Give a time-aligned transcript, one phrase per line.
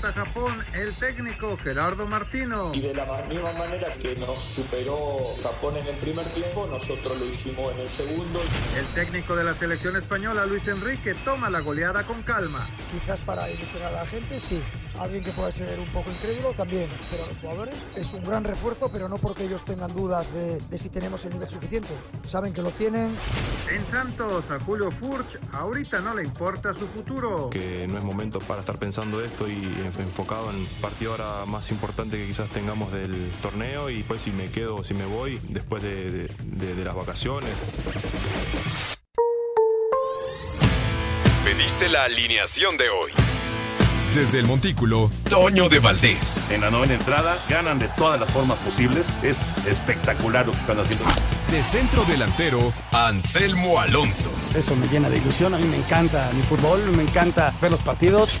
[0.00, 0.52] Derrota a Japón.
[0.74, 2.72] El técnico Gerardo Martino.
[2.74, 4.96] Y de la misma manera que nos superó
[5.42, 8.40] Japón en el primer tiempo, nosotros lo hicimos en el segundo.
[8.76, 12.68] El técnico de la selección española, Luis Enrique, toma la goleada con calma.
[12.92, 14.60] Quizás para ilusionar a la gente, sí.
[15.00, 16.88] Alguien que pueda ser un poco incrédulo también.
[17.10, 20.58] Pero a los jugadores es un gran refuerzo, pero no porque ellos tengan dudas de,
[20.58, 21.88] de si tenemos el nivel suficiente.
[22.26, 23.14] Saben que lo tienen.
[23.70, 27.50] En Santos, a Julio Furch, ahorita no le importa su futuro.
[27.50, 31.44] que no es momento para estar pensando esto y en- enfocado en el partido ahora
[31.46, 35.06] más importante que quizás tengamos del torneo y después si me quedo o si me
[35.06, 37.50] voy después de, de- de- de las vacaciones.
[41.44, 43.12] Pediste la alineación de hoy.
[44.14, 46.46] Desde el Montículo, Toño de Valdés.
[46.50, 49.18] En la novena entrada ganan de todas las formas posibles.
[49.22, 51.04] Es espectacular lo que están haciendo.
[51.50, 54.30] De centro delantero, Anselmo Alonso.
[54.54, 55.54] Eso me llena de ilusión.
[55.54, 58.40] A mí me encanta mi fútbol, me encanta ver los partidos.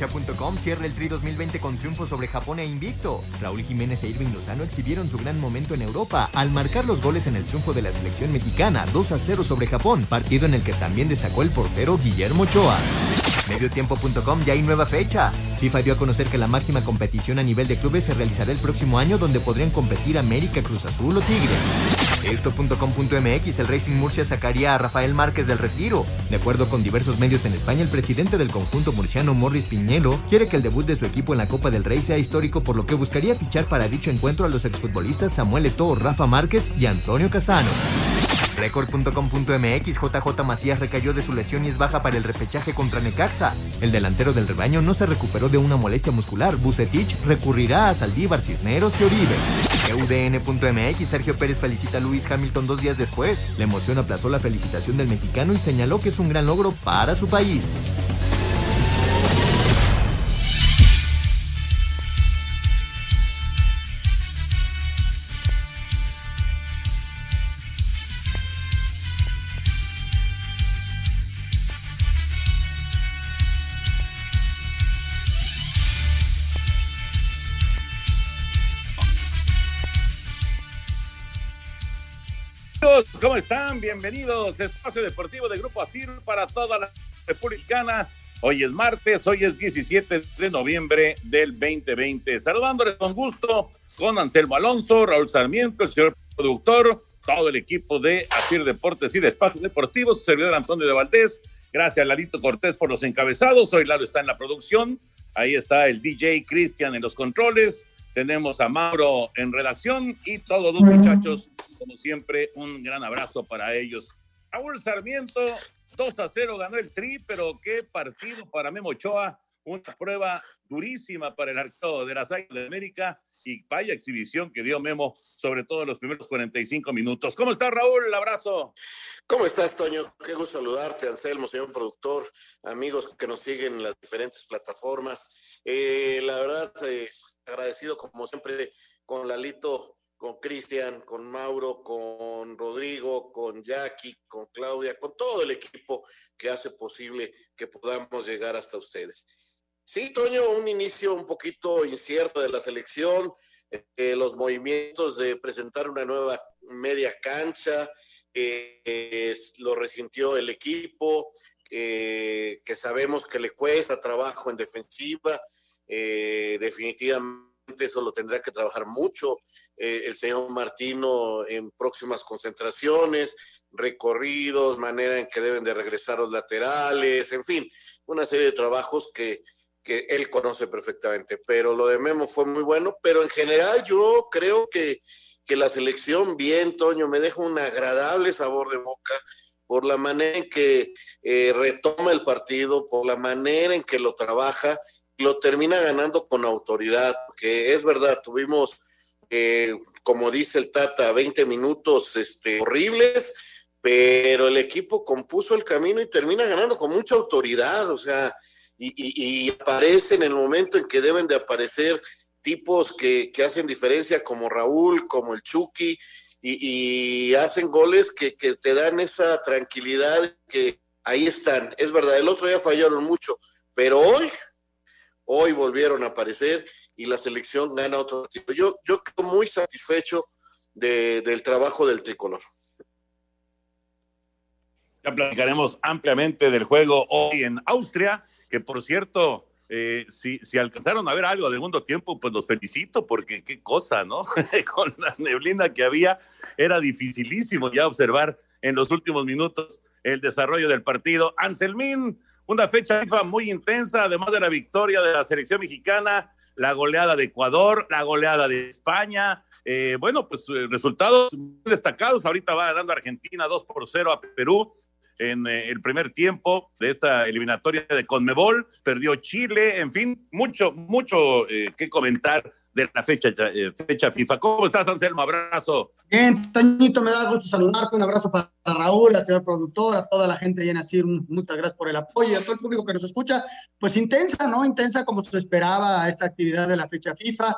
[0.00, 3.22] Cancha.com cierra el Tri 2020 con triunfo sobre Japón e invicto.
[3.40, 7.26] Raúl Jiménez e Irving Lozano exhibieron su gran momento en Europa al marcar los goles
[7.26, 10.62] en el triunfo de la selección mexicana 2 a 0 sobre Japón, partido en el
[10.62, 12.78] que también destacó el portero Guillermo Ochoa.
[13.50, 15.32] Mediotiempo.com ya hay nueva fecha.
[15.58, 18.58] FIFA dio a conocer que la máxima competición a nivel de clubes se realizará el
[18.58, 22.09] próximo año donde podrían competir América, Cruz Azul o Tigres.
[22.24, 26.06] Esto.com.mx el Racing Murcia sacaría a Rafael Márquez del retiro.
[26.28, 30.46] De acuerdo con diversos medios en España, el presidente del conjunto murciano Morris Piñelo quiere
[30.46, 32.86] que el debut de su equipo en la Copa del Rey sea histórico por lo
[32.86, 37.30] que buscaría fichar para dicho encuentro a los exfutbolistas Samuel Eto'o, Rafa Márquez y Antonio
[37.30, 37.70] Casano.
[38.60, 43.54] Record.com.mx JJ Macías recayó de su lesión y es baja para el repechaje contra Necaxa.
[43.80, 46.56] El delantero del rebaño no se recuperó de una molestia muscular.
[46.56, 49.34] Bucetich recurrirá a Saldívar, Cisneros y Oribe.
[49.94, 53.58] UDN.mx Sergio Pérez felicita a Luis Hamilton dos días después.
[53.58, 57.14] La emoción aplazó la felicitación del mexicano y señaló que es un gran logro para
[57.14, 57.64] su país.
[83.20, 83.80] ¿Cómo están?
[83.80, 84.58] Bienvenidos.
[84.58, 86.90] Espacio Deportivo de Grupo Asir para toda la
[87.26, 88.08] Republicana.
[88.40, 92.40] Hoy es martes, hoy es 17 de noviembre del 2020.
[92.40, 98.26] Saludándoles con gusto con Anselmo Alonso, Raúl Sarmiento, el señor productor, todo el equipo de
[98.30, 101.42] Asir Deportes y de Espacio Deportivo, su servidor Antonio de Valdés.
[101.72, 103.72] Gracias, Lalito Cortés, por los encabezados.
[103.74, 104.98] Hoy Lalo está en la producción.
[105.34, 107.86] Ahí está el DJ Cristian en los controles.
[108.14, 111.48] Tenemos a Mauro en redacción y todos los muchachos,
[111.78, 114.08] como siempre, un gran abrazo para ellos.
[114.50, 115.40] Raúl Sarmiento,
[115.96, 121.36] 2 a 0 ganó el Tri, pero qué partido para Memo Ochoa, una prueba durísima
[121.36, 125.64] para el arquero de las Águilas de América y vaya exhibición que dio Memo, sobre
[125.64, 127.34] todo en los primeros 45 minutos.
[127.36, 128.12] ¿Cómo está Raúl?
[128.12, 128.74] Abrazo.
[129.26, 130.14] ¿Cómo estás, Toño?
[130.24, 132.28] Qué gusto saludarte, Anselmo, señor productor,
[132.64, 135.32] amigos que nos siguen en las diferentes plataformas.
[135.64, 137.08] Eh, la verdad, eh,
[137.50, 138.72] agradecido como siempre
[139.04, 145.50] con Lalito, con Cristian, con Mauro, con Rodrigo, con Jackie, con Claudia, con todo el
[145.50, 146.06] equipo
[146.36, 149.26] que hace posible que podamos llegar hasta ustedes.
[149.84, 153.32] Sí, Toño, un inicio un poquito incierto de la selección,
[153.96, 157.90] eh, los movimientos de presentar una nueva media cancha,
[158.34, 161.32] eh, lo resintió el equipo,
[161.70, 165.40] eh, que sabemos que le cuesta trabajo en defensiva,
[165.92, 169.38] eh, definitivamente eso lo tendrá que trabajar mucho
[169.76, 173.34] eh, el señor Martino en próximas concentraciones,
[173.72, 177.70] recorridos, manera en que deben de regresar los laterales, en fin,
[178.06, 179.42] una serie de trabajos que,
[179.82, 181.38] que él conoce perfectamente.
[181.44, 185.02] Pero lo de Memo fue muy bueno, pero en general yo creo que,
[185.44, 189.14] que la selección bien, Toño, me deja un agradable sabor de boca
[189.66, 190.92] por la manera en que
[191.22, 194.76] eh, retoma el partido, por la manera en que lo trabaja,
[195.20, 198.80] lo termina ganando con autoridad, que es verdad, tuvimos,
[199.28, 203.34] eh, como dice el Tata, 20 minutos este, horribles,
[203.80, 208.34] pero el equipo compuso el camino y termina ganando con mucha autoridad, o sea,
[208.76, 212.00] y, y, aparece en el momento en que deben de aparecer
[212.40, 215.98] tipos que, hacen diferencia como Raúl, como el Chucky,
[216.40, 221.74] y, hacen goles que, que, te dan esa tranquilidad que ahí están.
[221.76, 223.36] Es verdad, el otro día fallaron mucho,
[223.74, 224.30] pero hoy,
[225.32, 226.66] hoy volvieron a aparecer
[226.96, 228.52] y la selección gana otro partido.
[228.52, 230.24] Yo, yo quedo muy satisfecho
[230.74, 232.40] del trabajo del tricolor.
[235.04, 241.08] Ya platicaremos ampliamente del juego hoy en Austria, que por cierto, eh, si, si, alcanzaron
[241.08, 244.24] a ver algo del segundo tiempo, pues los felicito, porque qué cosa, ¿no?
[244.74, 246.18] Con la neblina que había,
[246.56, 251.34] era dificilísimo ya observar en los últimos minutos el desarrollo del partido.
[251.38, 256.72] Anselmín, una fecha FIFA muy intensa, además de la victoria de la selección mexicana, la
[256.72, 259.44] goleada de Ecuador, la goleada de España.
[259.64, 261.30] Eh, bueno, pues eh, resultados
[261.64, 262.26] destacados.
[262.26, 264.74] Ahorita va ganando Argentina 2 por 0 a Perú
[265.20, 270.72] en eh, el primer tiempo de esta eliminatoria de Conmebol, perdió Chile, en fin, mucho,
[270.72, 274.38] mucho eh, que comentar de la fecha, eh, fecha FIFA.
[274.38, 275.22] ¿Cómo estás, Anselmo?
[275.22, 275.92] Abrazo.
[276.08, 277.96] Bien, Toñito, me da gusto saludarte.
[277.96, 281.02] Un abrazo para Raúl, al señor productor, a toda la gente llena así.
[281.02, 283.44] Muchas gracias por el apoyo y a todo el público que nos escucha.
[283.78, 284.64] Pues intensa, ¿no?
[284.64, 287.56] Intensa como se esperaba esta actividad de la fecha FIFA.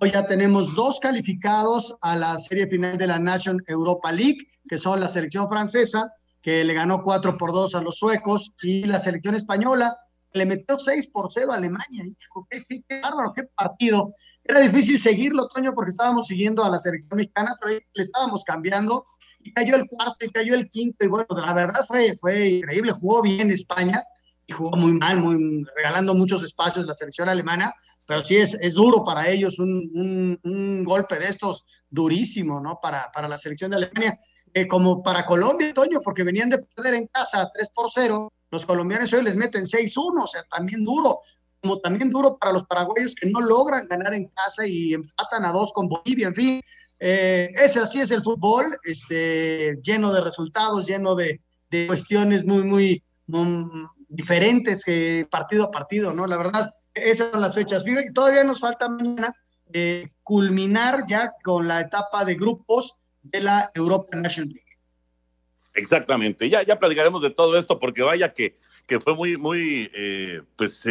[0.00, 4.38] Hoy ya tenemos dos calificados a la serie final de la Nation Europa League,
[4.68, 6.12] que son la selección francesa
[6.44, 9.96] que le ganó 4 por 2 a los suecos, y la selección española
[10.34, 12.04] le metió 6 por 0 a Alemania.
[12.50, 14.12] qué, bárbaro, qué partido.
[14.44, 19.06] Era difícil seguirlo, Toño, porque estábamos siguiendo a la selección mexicana, pero le estábamos cambiando,
[19.40, 22.92] y cayó el cuarto, y cayó el quinto, y bueno, la verdad fue, fue increíble,
[22.92, 24.02] jugó bien España,
[24.46, 27.72] y jugó muy mal, muy, regalando muchos espacios la selección alemana,
[28.06, 32.78] pero sí es, es duro para ellos, un, un, golpe de estos durísimo, ¿no?
[32.82, 34.18] Para, para la selección de Alemania.
[34.52, 38.64] Eh, como para Colombia, Toño, porque venían de perder en casa 3 por 0, los
[38.64, 41.20] colombianos hoy les meten 6-1, o sea, también duro,
[41.64, 45.52] como también duro para los paraguayos que no logran ganar en casa y empatan a
[45.52, 46.60] dos con Bolivia, en fin,
[47.00, 51.40] eh, ese así es el fútbol, este, lleno de resultados, lleno de,
[51.88, 53.02] cuestiones muy, muy,
[54.08, 56.26] diferentes eh, partido a partido, ¿no?
[56.26, 59.34] La verdad, esas son las fechas y todavía nos falta mañana
[59.72, 64.64] eh, culminar ya con la etapa de grupos de la Europa National League.
[65.72, 68.54] Exactamente, ya, ya platicaremos de todo esto porque vaya que,
[68.86, 70.86] que fue muy, muy, eh, pues,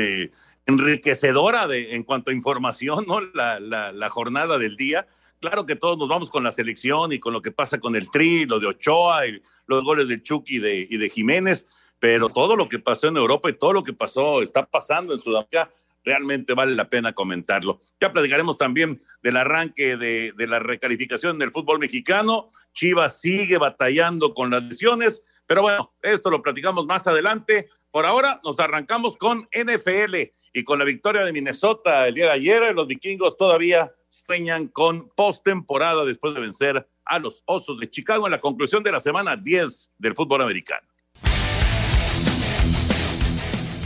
[0.65, 3.21] enriquecedora de, en cuanto a información, ¿no?
[3.21, 5.07] La, la, la, jornada del día.
[5.39, 8.09] Claro que todos nos vamos con la selección y con lo que pasa con el
[8.09, 11.67] Tri, lo de Ochoa y los goles de Chucky y de, y de Jiménez,
[11.99, 15.19] pero todo lo que pasó en Europa y todo lo que pasó, está pasando en
[15.19, 15.69] Sudamérica,
[16.03, 17.79] realmente vale la pena comentarlo.
[17.99, 22.51] Ya platicaremos también del arranque de, la recalificación del fútbol mexicano.
[22.73, 27.69] Chivas sigue batallando con las lesiones, pero bueno, esto lo platicamos más adelante.
[27.91, 30.15] Por ahora nos arrancamos con NFL
[30.53, 32.75] y con la victoria de Minnesota el día de ayer.
[32.75, 38.31] Los vikingos todavía sueñan con postemporada después de vencer a los Osos de Chicago en
[38.31, 40.87] la conclusión de la semana 10 del fútbol americano.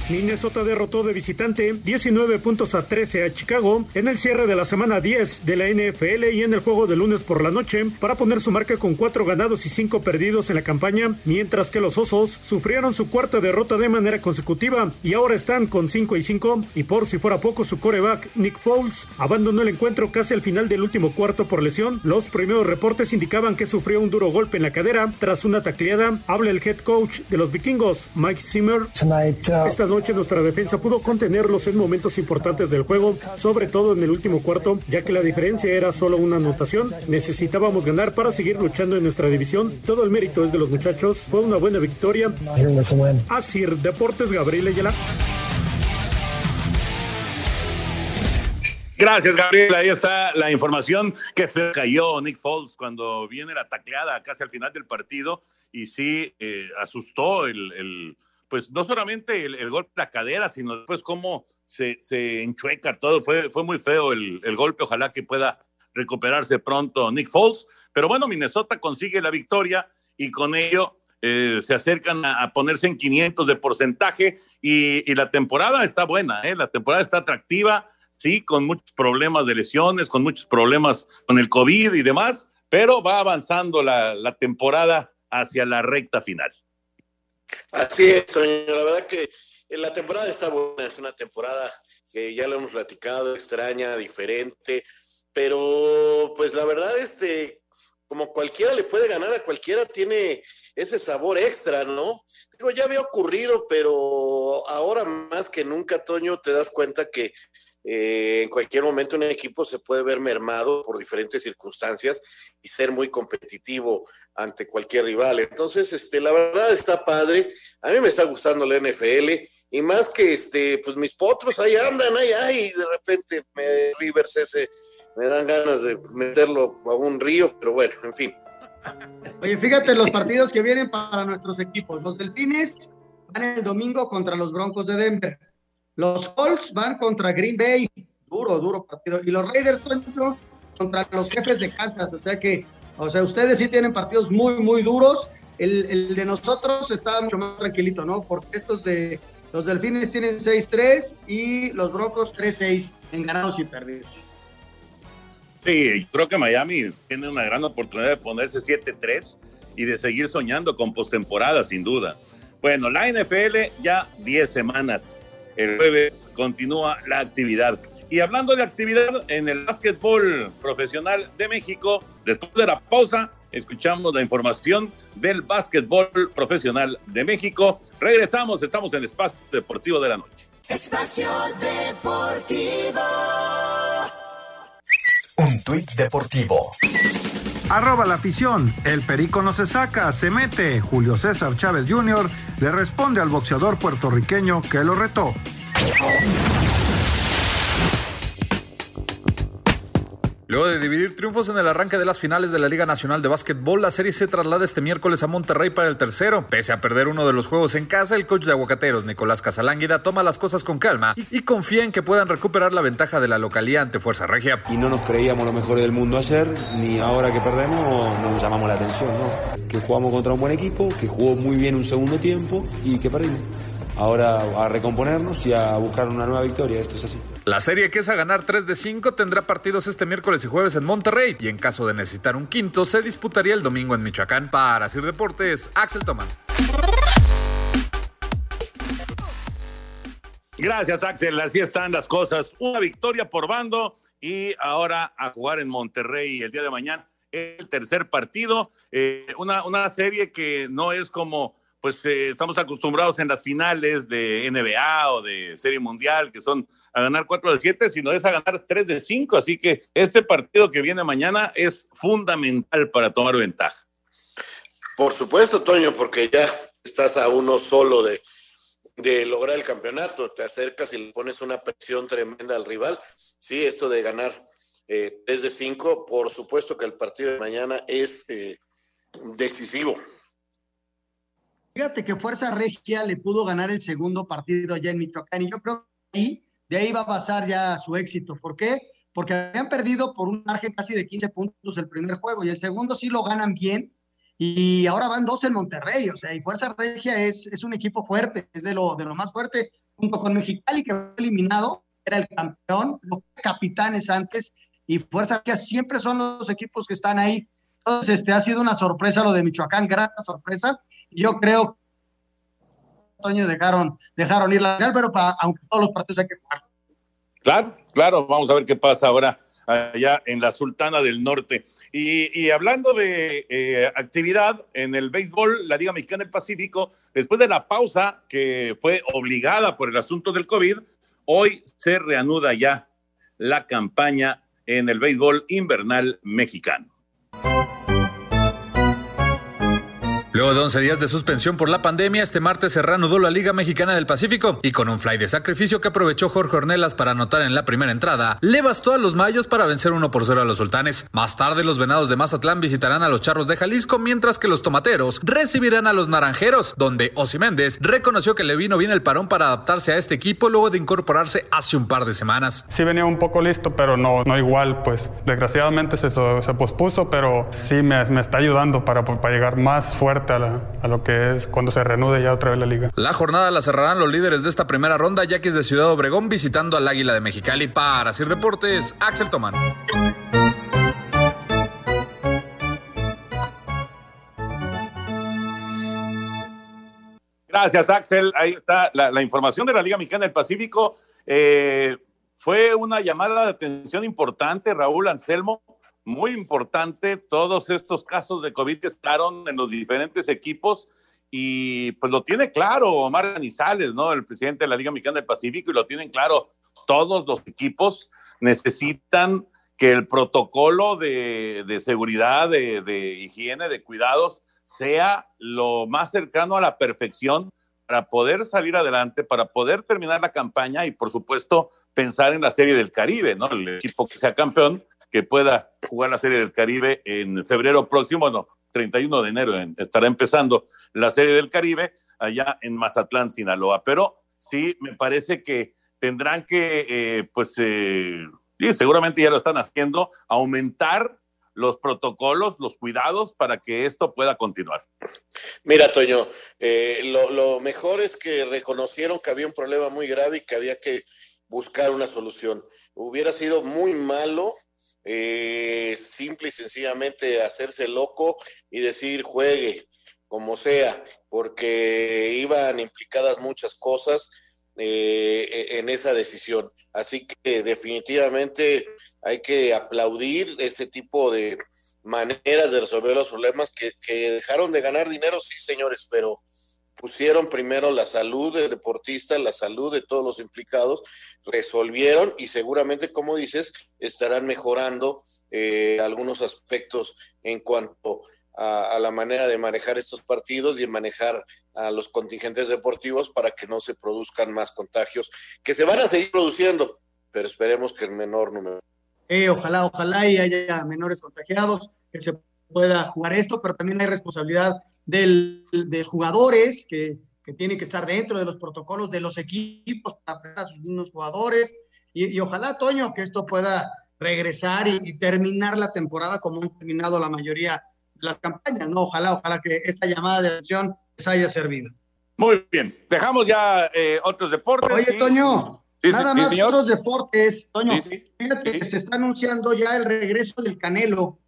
[0.10, 4.64] Minnesota derrotó de visitante 19 puntos a 13 a Chicago en el cierre de la
[4.64, 8.16] semana 10 de la NFL y en el juego de lunes por la noche para
[8.16, 11.98] poner su marca con cuatro ganados y cinco perdidos en la campaña, mientras que los
[11.98, 16.62] Osos sufrieron su cuarta derrota de manera consecutiva y ahora están con 5 y 5
[16.76, 20.70] y por si fuera poco su coreback Nick Foles abandonó el encuentro casi al final
[20.70, 22.00] del último cuarto por lesión.
[22.04, 26.20] Los primeros reportes indicaban que sufrió un duro golpe en la cadera tras una tacleada.
[26.28, 28.84] Habla el head coach de los vikingos, Mike Zimmer.
[28.84, 34.04] Uh, Esta noche nuestra defensa pudo contenerlos en momentos importantes del juego, sobre todo en
[34.04, 36.94] el último cuarto, ya que la diferencia era solo una anotación.
[37.08, 39.74] Necesitábamos ganar para seguir luchando en nuestra división.
[39.86, 41.20] Todo el mérito es de los muchachos.
[41.30, 42.32] Fue una buena victoria.
[43.30, 44.94] Asir Deportes Gabriel Ayala.
[48.98, 49.76] Gracias, Gabriel.
[49.76, 54.74] Ahí está la información que cayó Nick Foles cuando viene la tacleada casi al final
[54.74, 58.18] del partido y sí eh, asustó el,
[58.50, 61.98] pues no solamente el, golpe de la cadera, sino después cómo se,
[62.44, 63.22] enchueca todo.
[63.22, 64.84] Fue, fue muy feo el, el, golpe.
[64.84, 67.68] Ojalá que pueda recuperarse pronto Nick Foles.
[67.94, 72.98] Pero bueno, Minnesota consigue la victoria y con ello eh, se acercan a, ponerse en
[72.98, 76.56] 500 de porcentaje y, y la temporada está buena, ¿eh?
[76.56, 81.50] la temporada está atractiva, sí, con muchos problemas de lesiones, con muchos problemas con el
[81.50, 86.52] COVID y demás, pero va avanzando la, la temporada hacia la recta final.
[87.72, 88.66] Así es, Toño.
[88.68, 89.30] La verdad que
[89.70, 91.72] la temporada está buena, es una temporada
[92.12, 94.84] que ya lo hemos platicado, extraña, diferente,
[95.34, 97.62] pero pues la verdad, este,
[98.08, 100.44] como cualquiera le puede ganar a cualquiera, tiene
[100.76, 102.26] ese sabor extra, ¿no?
[102.58, 107.34] Digo, ya había ocurrido, pero ahora más que nunca, Toño, te das cuenta que
[107.84, 112.22] eh, en cualquier momento un equipo se puede ver mermado por diferentes circunstancias
[112.62, 114.06] y ser muy competitivo
[114.38, 115.40] ante cualquier rival.
[115.40, 117.54] Entonces, este, la verdad está padre.
[117.82, 119.30] A mí me está gustando la NFL
[119.70, 123.92] y más que este, pues mis potros ahí andan, ahí, ahí, y de repente me
[124.00, 124.70] Rivers ese
[125.18, 128.36] me dan ganas de meterlo a un río, pero bueno, en fin.
[129.42, 132.04] Oye, fíjate los partidos que vienen para nuestros equipos.
[132.04, 132.92] Los Delfines
[133.34, 135.40] van el domingo contra los Broncos de Denver.
[135.96, 137.88] Los Colts van contra Green Bay.
[138.28, 139.20] Duro, duro partido.
[139.24, 139.82] Y los Raiders
[140.78, 142.14] contra los jefes de Kansas.
[142.14, 142.64] O sea que,
[142.98, 145.30] o sea, ustedes sí tienen partidos muy, muy duros.
[145.58, 148.22] El, el de nosotros está mucho más tranquilito, ¿no?
[148.22, 149.20] Porque estos de
[149.54, 154.10] los Delfines tienen 6-3 y los Broncos 3-6 en ganados y perdidos.
[155.64, 159.38] Sí, creo que Miami tiene una gran oportunidad de ponerse 7-3
[159.76, 162.18] y de seguir soñando con postemporada, sin duda.
[162.62, 165.06] Bueno, la NFL ya 10 semanas.
[165.56, 167.80] El jueves continúa la actividad.
[168.10, 174.16] Y hablando de actividad en el básquetbol profesional de México, después de la pausa, escuchamos
[174.16, 177.82] la información del básquetbol profesional de México.
[178.00, 180.48] Regresamos, estamos en el Espacio Deportivo de la Noche.
[180.70, 183.02] Espacio Deportivo.
[185.38, 186.72] Un tuit deportivo.
[187.70, 188.74] Arroba la afición.
[188.86, 190.80] El perico no se saca, se mete.
[190.80, 192.30] Julio César Chávez Jr.
[192.60, 195.34] le responde al boxeador puertorriqueño que lo retó.
[200.50, 203.28] Luego de dividir triunfos en el arranque de las finales de la Liga Nacional de
[203.28, 206.48] Básquetbol, la serie se traslada este miércoles a Monterrey para el tercero.
[206.48, 210.04] Pese a perder uno de los juegos en casa, el coach de Aguacateros, Nicolás Casalánguida,
[210.04, 213.38] toma las cosas con calma y, confía en que puedan recuperar la ventaja de la
[213.38, 214.64] localía ante Fuerza Regia.
[214.70, 218.70] Y no nos creíamos lo mejor del mundo ayer, ni ahora que perdemos nos llamamos
[218.70, 219.68] la atención, ¿no?
[219.68, 223.10] Que jugamos contra un buen equipo, que jugó muy bien un segundo tiempo y que
[223.10, 223.42] perdimos
[223.98, 226.80] ahora a recomponernos y a buscar una nueva victoria.
[226.80, 227.20] Esto es así.
[227.46, 230.76] La serie que es a ganar 3 de 5 tendrá partidos este miércoles y jueves
[230.76, 234.50] en Monterrey y en caso de necesitar un quinto se disputaría el domingo en Michoacán.
[234.52, 236.28] Para Sir Deportes, Axel Tomán.
[240.58, 241.40] Gracias, Axel.
[241.40, 242.56] Así están las cosas.
[242.60, 247.10] Una victoria por bando y ahora a jugar en Monterrey el día de mañana.
[247.32, 251.56] El tercer partido, eh, una, una serie que no es como
[251.88, 256.68] pues eh, estamos acostumbrados en las finales de NBA o de Serie Mundial, que son
[256.92, 259.38] a ganar 4 de 7, sino es a ganar 3 de 5.
[259.38, 263.88] Así que este partido que viene mañana es fundamental para tomar ventaja.
[264.98, 266.54] Por supuesto, Toño, porque ya
[266.84, 268.22] estás a uno solo de,
[268.98, 273.00] de lograr el campeonato, te acercas y le pones una presión tremenda al rival.
[273.40, 274.46] Sí, esto de ganar
[274.90, 278.60] eh, 3 de 5, por supuesto que el partido de mañana es eh,
[279.38, 279.96] decisivo.
[281.78, 285.60] Fíjate que Fuerza Regia le pudo ganar el segundo partido allá en Michoacán y yo
[285.60, 288.36] creo que ahí, de ahí va a pasar ya su éxito.
[288.36, 288.82] ¿Por qué?
[289.14, 292.58] Porque habían perdido por un margen casi de 15 puntos el primer juego y el
[292.58, 293.94] segundo sí lo ganan bien
[294.40, 298.04] y ahora van dos en Monterrey, o sea, y Fuerza Regia es, es un equipo
[298.04, 302.18] fuerte, es de lo, de lo más fuerte, junto con Mexicali que fue eliminado, era
[302.18, 304.56] el campeón, los capitanes antes,
[304.88, 307.48] y Fuerza Regia siempre son los equipos que están ahí.
[307.86, 310.82] Entonces, este ha sido una sorpresa lo de Michoacán, gran sorpresa,
[311.22, 311.78] yo creo
[313.22, 316.64] Toño dejaron, dejaron ir la final, pero para, aunque todos los partidos hay que jugar.
[317.42, 321.66] Claro, claro, vamos a ver qué pasa ahora allá en la Sultana del Norte.
[321.92, 327.40] Y, y hablando de eh, actividad en el béisbol, la Liga Mexicana del Pacífico, después
[327.40, 330.78] de la pausa que fue obligada por el asunto del COVID,
[331.26, 332.88] hoy se reanuda ya
[333.38, 336.88] la campaña en el béisbol invernal mexicano.
[340.38, 343.54] Luego de 11 días de suspensión por la pandemia, este martes se reanudó la Liga
[343.54, 347.42] Mexicana del Pacífico y con un fly de sacrificio que aprovechó Jorge Ornelas para anotar
[347.42, 350.46] en la primera entrada, le bastó a los mayos para vencer 1 por 0 a
[350.46, 351.08] los sultanes.
[351.12, 354.62] Más tarde, los venados de Mazatlán visitarán a los charros de Jalisco, mientras que los
[354.62, 359.28] tomateros recibirán a los naranjeros, donde Osi Méndez reconoció que le vino bien el parón
[359.30, 362.64] para adaptarse a este equipo luego de incorporarse hace un par de semanas.
[362.70, 367.48] Sí venía un poco listo, pero no, no igual, pues desgraciadamente se, se pospuso, pero
[367.50, 371.48] sí me, me está ayudando para, para llegar más fuerte a, la, lo que es
[371.48, 372.92] cuando se reanude ya otra vez la liga.
[372.96, 375.90] La jornada la cerrarán los líderes de esta primera ronda, ya que es de Ciudad
[375.92, 378.96] Obregón visitando al Águila de Mexicali para hacer deportes.
[379.00, 379.54] Axel Tomán.
[387.48, 388.32] Gracias, Axel.
[388.36, 390.96] Ahí está la, información de la Liga Mexicana del Pacífico.
[391.26, 391.98] Eh,
[392.36, 395.64] fue una llamada de atención importante, Raúl Anselmo,
[396.08, 397.18] muy importante.
[397.18, 400.88] Todos estos casos de COVID estaron en los diferentes equipos
[401.30, 404.14] y pues lo tiene claro Omar Canizales, ¿no?
[404.14, 406.54] El presidente de la Liga Mexicana del Pacífico y lo tienen claro
[406.88, 408.10] todos los equipos
[408.40, 409.46] necesitan
[409.76, 416.62] que el protocolo de, seguridad, de, de, higiene, de cuidados sea lo más cercano a
[416.62, 417.50] la perfección
[417.86, 422.52] para poder salir adelante, para poder terminar la campaña y por supuesto pensar en la
[422.52, 423.50] Serie del Caribe, ¿no?
[423.50, 428.20] El equipo que sea campeón, que pueda jugar la Serie del Caribe en febrero próximo,
[428.22, 433.84] bueno, 31 de enero estará empezando la Serie del Caribe allá en Mazatlán, Sinaloa.
[433.84, 438.28] Pero sí, me parece que tendrán que, eh, pues, eh,
[438.60, 441.20] y seguramente ya lo están haciendo, aumentar
[441.54, 444.84] los protocolos, los cuidados para que esto pueda continuar.
[445.64, 446.28] Mira, Toño,
[446.60, 450.80] eh, lo, mejor es que reconocieron que había un problema muy grave y que había
[450.80, 451.04] que
[451.48, 452.64] buscar una solución.
[452.94, 454.54] Hubiera sido muy malo
[455.10, 458.36] eh, simple y sencillamente hacerse loco
[458.70, 459.88] y decir juegue
[460.28, 464.30] como sea, porque iban implicadas muchas cosas
[464.76, 466.70] eh, e-, en esa decisión.
[466.92, 468.86] Así que definitivamente
[469.22, 471.58] hay que aplaudir ese tipo de
[472.04, 476.42] maneras de resolver los problemas que, que dejaron de ganar dinero, sí, señores, pero
[476.98, 481.04] pusieron primero la salud del deportista, la salud de todos los implicados,
[481.46, 488.24] resolvieron y seguramente, como dices, estarán mejorando eh, algunos aspectos en cuanto
[488.58, 493.68] a, la manera de manejar estos partidos y manejar a los contingentes deportivos para que
[493.68, 495.30] no se produzcan más contagios,
[495.64, 497.00] que se van a seguir produciendo,
[497.32, 498.80] pero esperemos que en menor número.
[499.30, 502.34] Eh, ojalá, ojalá y haya menores contagiados, que se
[502.68, 504.74] pueda jugar esto, pero también hay responsabilidad
[505.08, 510.16] del, de jugadores que, que, tienen que estar dentro de los protocolos de los equipos
[510.24, 511.74] para a sus mismos jugadores.
[512.14, 517.30] Y, ojalá, Toño, que esto pueda regresar y, terminar la temporada como han terminado la
[517.30, 517.82] mayoría
[518.16, 519.02] de las campañas, ¿no?
[519.02, 521.90] Ojalá, ojalá que esta llamada de atención les haya servido.
[522.36, 524.92] Muy bien, dejamos ya eh, otros deportes.
[524.92, 528.00] Oye, Toño, nada más otros deportes, Toño.
[528.02, 531.40] Fíjate que se está anunciando ya el regreso del Canelo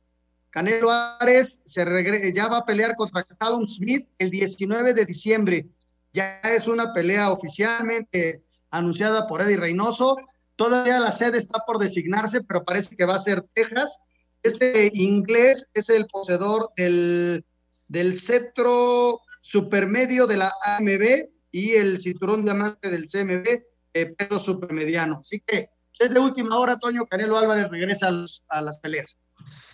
[0.49, 5.67] Canelo Álvarez se ya va a pelear contra Callum Smith el 19 de diciembre.
[6.13, 10.17] Ya es una pelea oficialmente anunciada por Eddie Reynoso.
[10.55, 13.99] Todavía la sede está por designarse, pero parece que va a ser Texas.
[14.41, 17.45] Este inglés es el poseedor del,
[17.88, 23.47] del cetro supermedio de la AMB y el cinturón diamante del CMB,
[23.93, 25.17] eh, peso supermediano.
[25.19, 28.09] Así que es de última hora, Toño, Canelo Álvarez regresa
[28.47, 29.17] a las peleas.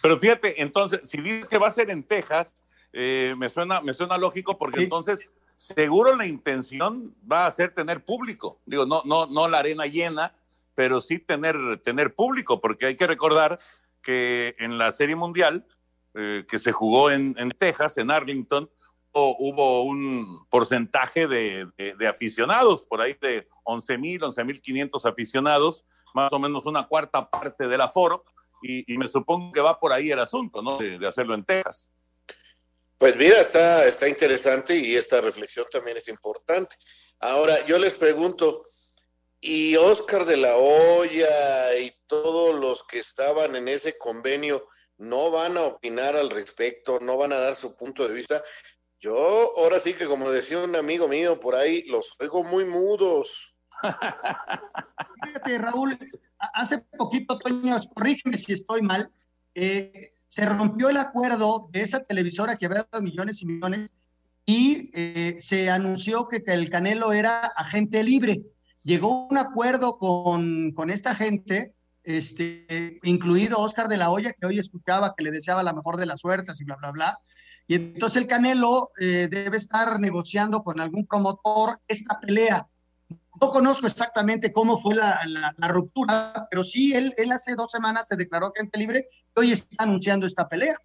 [0.01, 2.58] Pero fíjate, entonces, si dices que va a ser en Texas,
[2.93, 8.04] eh, me, suena, me suena lógico porque entonces seguro la intención va a ser tener
[8.04, 8.60] público.
[8.65, 10.34] Digo, no, no, no la arena llena,
[10.75, 13.60] pero sí tener, tener público, porque hay que recordar
[14.01, 15.65] que en la Serie Mundial
[16.13, 18.69] eh, que se jugó en, en, Texas, en Arlington,
[19.12, 25.86] hubo un porcentaje de, de, aficionados, por ahí de 11 mil, 11 mil 500 aficionados,
[26.13, 28.25] más o menos una cuarta parte del aforo,
[28.61, 30.77] y, me supongo que va por ahí el asunto, ¿no?
[30.77, 31.89] De, hacerlo en Texas.
[32.97, 36.75] Pues mira, está, está interesante y esta reflexión también es importante.
[37.19, 38.65] Ahora, yo les pregunto,
[39.41, 45.57] ¿y Oscar de la Hoya y todos los que estaban en ese convenio no van
[45.57, 48.43] a opinar al respecto, no van a dar su punto de vista?
[48.99, 53.54] Yo ahora sí que como decía un amigo mío por ahí, los oigo muy mudos.
[55.60, 55.98] Raúl,
[56.38, 59.12] hace poquito, Toño, corrígeme si estoy mal,
[59.54, 63.95] eh, se rompió el acuerdo de esa televisora que había dado millones y millones
[64.45, 68.43] y eh, se anunció que, el Canelo era agente libre.
[68.84, 74.60] Llegó un acuerdo con, con esta gente, este, incluido Oscar de la Hoya, que hoy
[74.60, 77.19] escuchaba que le deseaba la mejor de las suertes y bla, bla, bla.
[77.67, 82.67] Y entonces el Canelo eh, debe estar negociando con algún promotor esta pelea.
[83.41, 88.15] No conozco exactamente cómo fue la, ruptura, pero sí, él, él hace dos semanas se
[88.15, 90.78] declaró agente libre y hoy está anunciando esta pelea.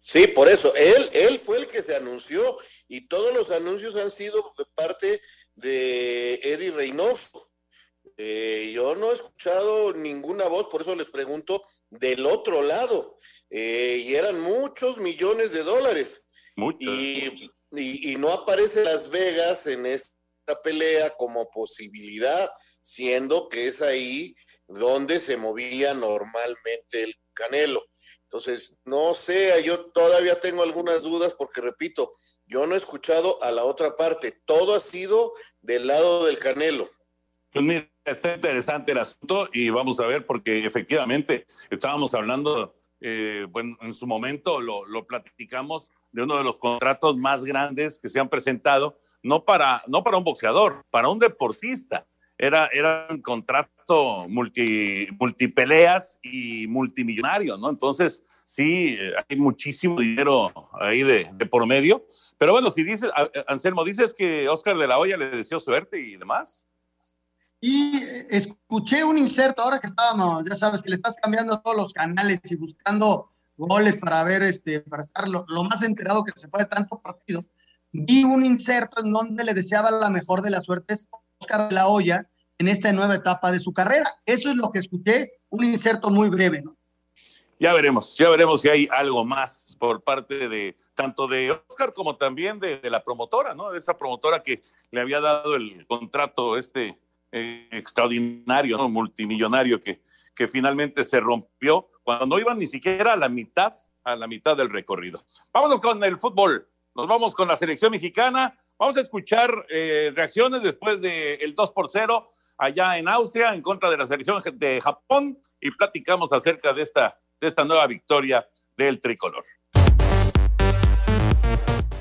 [0.00, 2.56] Sí, por eso, él, él fue el que se anunció
[2.88, 5.20] y todos los anuncios han sido de parte
[5.56, 7.50] de Eddie Reynoso.
[8.16, 13.18] Eh, yo no he escuchado ninguna voz, por eso les pregunto del otro lado.
[13.50, 16.24] Eh, y eran muchos millones de dólares.
[16.56, 16.82] Muchos.
[16.82, 20.15] Y, y, y, no aparece Las Vegas en este
[20.54, 22.50] pelea como posibilidad,
[22.82, 24.34] siendo que es ahí
[24.68, 27.84] donde se movía normalmente el Canelo.
[28.24, 33.52] Entonces, no sé, yo todavía tengo algunas dudas porque, repito, yo no he escuchado a
[33.52, 34.40] la otra parte.
[34.44, 36.90] Todo ha sido del lado del Canelo.
[37.52, 43.46] Pues mira, está interesante el asunto y vamos a ver porque efectivamente estábamos hablando, eh,
[43.48, 48.08] bueno, en su momento lo, lo platicamos de uno de los contratos más grandes que
[48.08, 52.06] se han presentado, no para, no para un boxeador, para un deportista.
[52.38, 57.70] Era, era un contrato multi, multipeleas y multimillonario, ¿no?
[57.70, 58.96] Entonces, sí,
[59.28, 62.06] hay muchísimo dinero ahí de, de por medio.
[62.38, 63.10] Pero bueno, si dices,
[63.48, 66.66] Anselmo, dices que Oscar de la Hoya le deseó suerte y demás.
[67.60, 71.92] Y escuché un inserto ahora que estábamos, ya sabes, que le estás cambiando todos los
[71.92, 76.48] canales y buscando goles para ver, este, para estar lo, lo más enterado que se
[76.48, 77.44] puede tanto partido.
[78.04, 81.74] Vi un inserto en donde le deseaba la mejor de las suertes a Oscar de
[81.74, 82.28] la Hoya
[82.58, 84.10] en esta nueva etapa de su carrera.
[84.24, 86.76] Eso es lo que escuché, un inserto muy breve, ¿no?
[87.58, 92.16] Ya veremos, ya veremos si hay algo más por parte de tanto de Oscar como
[92.16, 93.70] también de, de la promotora, ¿no?
[93.70, 96.98] De esa promotora que le había dado el contrato este
[97.32, 98.88] eh, extraordinario, ¿no?
[98.88, 100.00] multimillonario que,
[100.34, 104.56] que finalmente se rompió cuando no iban ni siquiera a la mitad, a la mitad
[104.56, 105.20] del recorrido.
[105.52, 110.62] Vámonos con el fútbol, nos vamos con la selección mexicana, vamos a escuchar eh, reacciones
[110.62, 114.80] después del el 2 por 0 allá en Austria en contra de la selección de
[114.80, 119.44] Japón y platicamos acerca de esta, de esta nueva victoria del tricolor.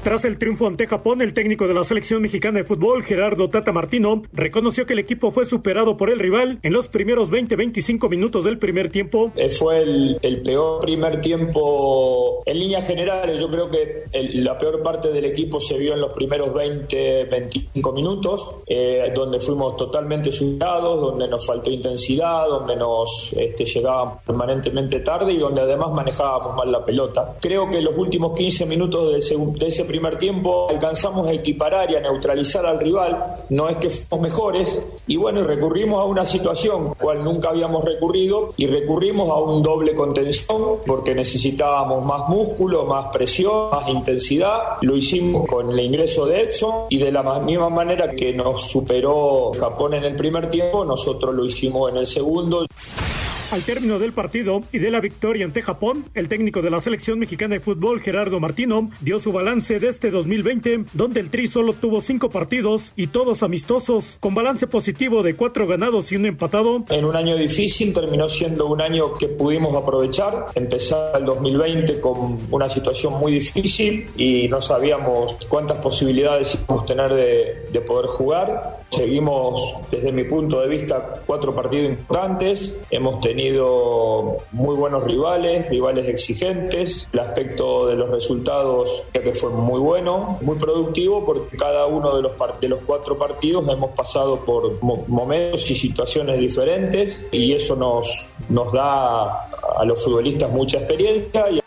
[0.05, 3.71] Tras el triunfo ante Japón, el técnico de la selección mexicana de fútbol, Gerardo Tata
[3.71, 8.43] Martino, reconoció que el equipo fue superado por el rival en los primeros 20-25 minutos
[8.43, 9.31] del primer tiempo.
[9.35, 13.39] Eh, fue el, el, peor primer tiempo en líneas generales.
[13.39, 18.57] Yo creo que la peor parte del equipo se vio en los primeros 20-25 minutos,
[18.67, 23.65] eh, donde fuimos totalmente superados, donde nos faltó intensidad, donde nos este,
[24.23, 27.37] permanentemente tarde y donde además manejábamos mal la pelota.
[27.41, 31.89] Creo que los últimos 15 minutos del de ese primer primer tiempo alcanzamos a equiparar
[31.89, 36.25] y a neutralizar al rival, no es que fuimos mejores, y bueno, recurrimos a una
[36.25, 42.83] situación cual nunca habíamos recurrido y recurrimos a un doble contención porque necesitábamos más músculo,
[42.83, 44.81] más presión, más intensidad.
[44.81, 49.53] Lo hicimos con el ingreso de Edson y de la misma manera que nos superó
[49.57, 52.65] Japón en el primer tiempo, nosotros lo hicimos en el segundo.
[53.51, 57.19] Al término del partido y de la victoria ante Japón, el técnico de la selección
[57.19, 61.73] mexicana de fútbol, Gerardo Martino, dio su balance de este 2020, donde el Tri solo
[61.73, 66.83] tuvo cinco partidos y todos amistosos, con balance positivo de cuatro ganados y un empatado.
[66.89, 70.47] En un año difícil terminó siendo un año que pudimos aprovechar.
[70.55, 76.87] Empezar el 2020 con una situación muy difícil y no sabíamos cuántas posibilidades íbamos a
[76.87, 78.79] tener de, de poder jugar.
[78.89, 82.79] Seguimos, desde mi punto de vista, cuatro partidos importantes.
[82.89, 83.34] Hemos tenido
[84.51, 87.09] muy buenos rivales, rivales exigentes.
[87.13, 92.21] El aspecto de los resultados que fue muy bueno, muy productivo, porque cada uno de
[92.21, 98.29] los, de los cuatro partidos hemos pasado por momentos y situaciones diferentes y eso nos,
[98.49, 101.49] nos da a los futbolistas mucha experiencia.
[101.49, 101.59] Y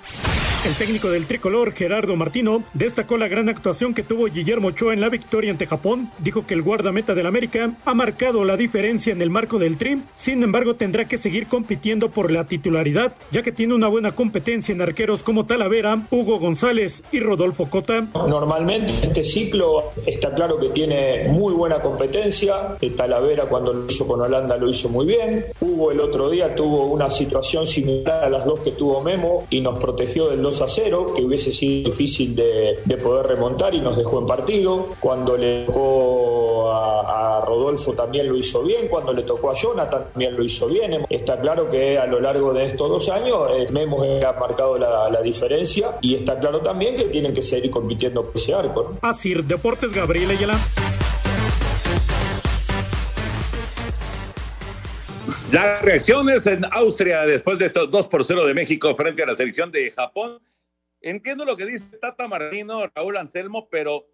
[0.67, 5.01] el técnico del tricolor, Gerardo Martino, destacó la gran actuación que tuvo Guillermo Ochoa en
[5.01, 6.11] la victoria ante Japón.
[6.19, 10.03] Dijo que el guardameta del América ha marcado la diferencia en el marco del Tri.
[10.15, 14.73] Sin embargo, tendrá que seguir compitiendo por la titularidad, ya que tiene una buena competencia
[14.73, 18.07] en arqueros como Talavera, Hugo González y Rodolfo Cota.
[18.13, 22.77] Normalmente este ciclo está claro que tiene muy buena competencia.
[22.97, 25.47] Talavera cuando lo hizo con Holanda lo hizo muy bien.
[25.61, 29.61] Hugo el otro día tuvo una situación similar a las dos que tuvo Memo y
[29.61, 33.81] nos protegió del 2 a 0, que hubiese sido difícil de, de, poder remontar y
[33.81, 34.87] nos dejó en partido.
[34.99, 40.37] Cuando le tocó a, Rodolfo también lo hizo bien, cuando le tocó a Jonathan también
[40.37, 41.07] lo hizo bien.
[41.09, 45.09] Está claro que a lo largo de estos dos años eh, Memo ha marcado la,
[45.09, 48.83] la, diferencia y está claro también que tienen que seguir compitiendo por ese arco.
[48.83, 49.09] ¿no?
[49.09, 50.59] Así, Deportes Gabriel Ayala.
[55.53, 59.35] Las reacciones en Austria después de estos 2 por 0 de México frente a la
[59.35, 60.43] selección de Japón.
[61.01, 64.07] Entiendo lo que dice Tata Martino, Raúl Anselmo, pero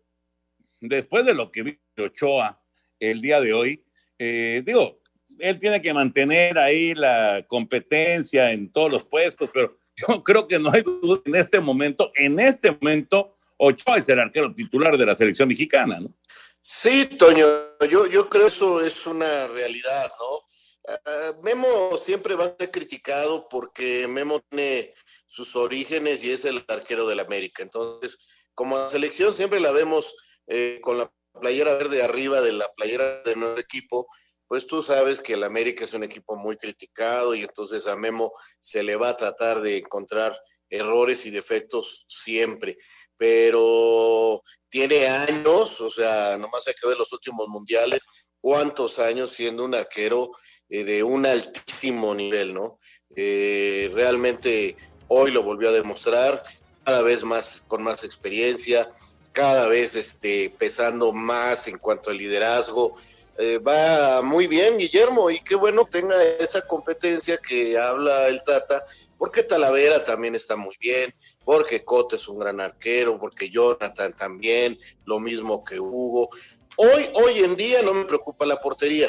[0.80, 2.62] después de lo que vi Ochoa
[3.00, 3.84] el día de hoy,
[4.16, 5.00] eh, digo,
[5.40, 10.60] él tiene que mantener ahí la competencia en todos los puestos, pero yo creo que
[10.60, 15.06] no hay duda en este momento, en este momento, Ochoa es el arquero titular de
[15.06, 16.14] la selección mexicana, ¿no?
[16.60, 17.44] Sí, Toño,
[17.90, 20.53] yo, yo creo eso es una realidad, ¿no?
[20.86, 24.94] Uh, Memo siempre va a ser criticado porque Memo tiene
[25.26, 27.62] sus orígenes y es el arquero del América.
[27.62, 28.18] Entonces,
[28.54, 30.14] como la selección siempre la vemos
[30.46, 34.06] eh, con la playera verde arriba de la playera de nuestro equipo,
[34.46, 38.32] pues tú sabes que el América es un equipo muy criticado y entonces a Memo
[38.60, 42.76] se le va a tratar de encontrar errores y defectos siempre,
[43.16, 48.04] pero tiene años, o sea, nomás hay que ver los últimos mundiales,
[48.40, 50.30] cuántos años siendo un arquero
[50.68, 52.78] eh, de un altísimo nivel, ¿no?
[53.16, 54.76] Eh, realmente
[55.08, 56.42] hoy lo volvió a demostrar,
[56.84, 58.90] cada vez más con más experiencia,
[59.32, 62.96] cada vez este, pesando más en cuanto al liderazgo.
[63.36, 68.84] Eh, va muy bien, Guillermo, y qué bueno tenga esa competencia que habla el Tata,
[69.18, 71.12] porque Talavera también está muy bien,
[71.44, 76.28] porque Cote es un gran arquero, porque Jonathan también, lo mismo que Hugo.
[76.76, 79.08] Hoy, hoy en día no me preocupa la portería,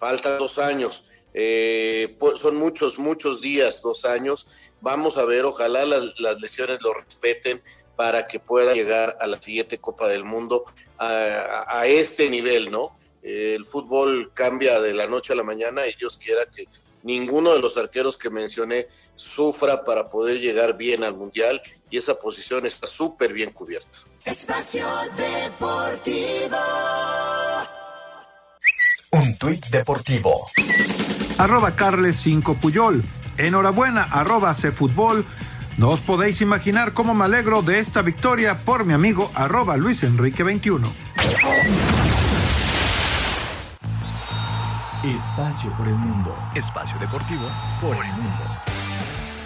[0.00, 4.48] faltan dos años, eh, pues son muchos, muchos días, dos años.
[4.80, 7.62] Vamos a ver, ojalá las, lesiones lo respeten
[7.96, 10.64] para que pueda llegar a la siguiente Copa del Mundo
[10.98, 12.96] a, este nivel, ¿no?
[13.22, 16.66] el fútbol cambia de la noche a la mañana y Dios quiera que
[17.02, 21.60] ninguno de los arqueros que mencioné sufra para poder llegar bien al Mundial
[21.90, 23.98] y esa posición está súper bien cubierta.
[24.24, 24.86] Espacio
[25.16, 26.56] Deportivo.
[29.12, 30.46] Un tuit deportivo.
[31.38, 33.02] Arroba Carles 5 Puyol.
[33.38, 35.26] Enhorabuena, arroba Fútbol.
[35.78, 40.04] No os podéis imaginar cómo me alegro de esta victoria por mi amigo arroba Luis
[40.04, 40.92] Enrique 21.
[45.02, 46.36] Espacio por el mundo.
[46.54, 47.48] Espacio deportivo
[47.80, 48.69] por el mundo.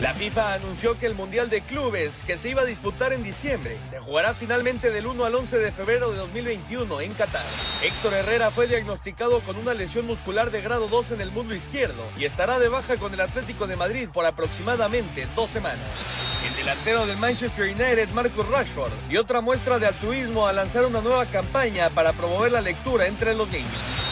[0.00, 3.78] La FIFA anunció que el Mundial de Clubes, que se iba a disputar en diciembre,
[3.86, 7.46] se jugará finalmente del 1 al 11 de febrero de 2021 en Qatar.
[7.80, 12.02] Héctor Herrera fue diagnosticado con una lesión muscular de grado 2 en el muslo izquierdo
[12.16, 15.78] y estará de baja con el Atlético de Madrid por aproximadamente dos semanas.
[16.64, 21.02] El delantero del Manchester United, Marcus Rashford, dio otra muestra de altruismo al lanzar una
[21.02, 23.68] nueva campaña para promover la lectura entre los niños.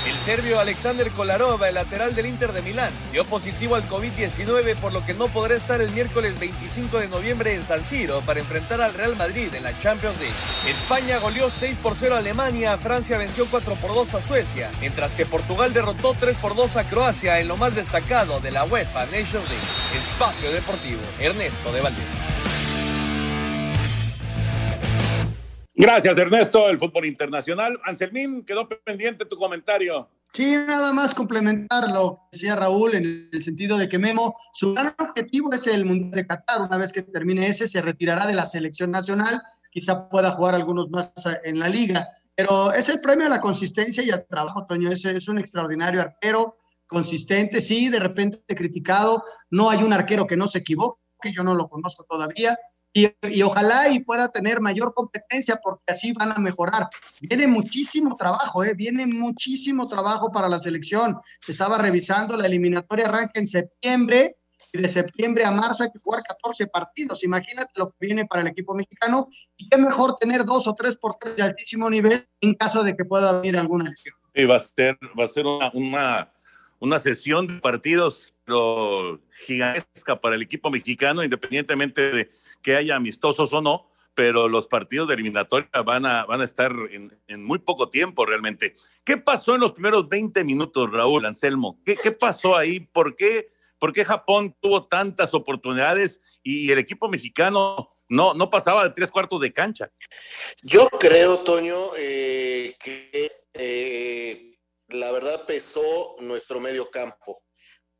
[0.06, 4.92] El serbio Alexander Kolarov, el lateral del Inter de Milán, dio positivo al COVID-19 por
[4.92, 8.82] lo que no podrá estar el miércoles 25 de noviembre en San Siro para enfrentar
[8.82, 10.34] al Real Madrid en la Champions League.
[10.68, 15.14] España goleó 6 por 0 a Alemania, Francia venció 4 por 2 a Suecia, mientras
[15.14, 19.06] que Portugal derrotó 3 por 2 a Croacia en lo más destacado de la UEFA
[19.06, 19.96] Nations League.
[19.96, 22.41] Espacio Deportivo, Ernesto de Valdés.
[25.82, 26.68] Gracias, Ernesto.
[26.68, 27.76] El fútbol internacional.
[27.82, 30.08] Anselmín, quedó pendiente tu comentario.
[30.32, 34.74] Sí, nada más complementar lo que decía Raúl en el sentido de que Memo, su
[34.74, 36.62] gran objetivo es el Mundial de Qatar.
[36.62, 39.42] Una vez que termine ese, se retirará de la selección nacional,
[39.72, 44.04] quizá pueda jugar algunos más en la liga, pero es el premio a la consistencia
[44.04, 44.88] y al trabajo, Toño.
[44.88, 49.24] Es, es un extraordinario arquero, consistente, sí, de repente criticado.
[49.50, 51.00] No hay un arquero que no se equivoque,
[51.36, 52.56] yo no lo conozco todavía,
[52.92, 56.88] y, ojalá y pueda tener mayor competencia porque así van a mejorar.
[57.20, 58.74] Viene muchísimo trabajo, ¿eh?
[58.74, 61.18] viene muchísimo trabajo para la selección.
[61.46, 64.36] Estaba revisando, la eliminatoria arranca en septiembre
[64.72, 67.24] y de septiembre a marzo hay que jugar 14 partidos.
[67.24, 70.96] Imagínate lo que viene para el equipo mexicano y qué mejor tener dos o tres
[70.96, 74.16] porteros de altísimo nivel en caso de que pueda venir alguna lesión.
[74.34, 76.31] Y va a ser, va a ser una,
[76.82, 83.52] una sesión de partidos pero gigantesca para el equipo mexicano, independientemente de que haya amistosos
[83.52, 87.88] o no, pero los partidos de eliminatoria van a, van a estar en, muy poco
[87.88, 88.74] tiempo realmente.
[89.04, 91.80] ¿Qué pasó en los primeros 20 minutos, Raúl Anselmo?
[91.84, 92.80] ¿Qué, qué pasó ahí?
[92.80, 98.82] ¿Por qué, ¿Por qué Japón tuvo tantas oportunidades y el equipo mexicano no, no pasaba
[98.82, 99.92] de tres cuartos de cancha?
[100.64, 104.51] Yo creo, Toño, eh, que eh,
[104.92, 107.42] la verdad pesó nuestro medio campo.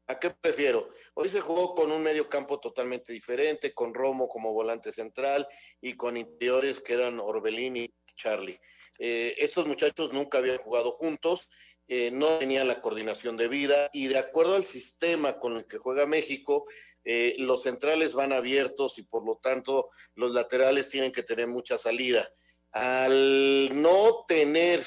[0.09, 0.91] ¿A qué prefiero?
[1.15, 5.47] Hoy se jugó con un medio campo totalmente diferente, con Romo como volante central
[5.81, 8.61] y con interiores que eran Orbelín y Charlie.
[8.99, 11.51] Eh, estos muchachos nunca habían jugado juntos,
[11.89, 15.79] eh, no tenían la coordinación de vida y de acuerdo al sistema con el que
[15.79, 16.67] juega México,
[17.05, 21.79] eh, los centrales van abiertos y por lo tanto los laterales tienen que tener mucha
[21.79, 22.29] salida.
[22.73, 24.83] Al no tener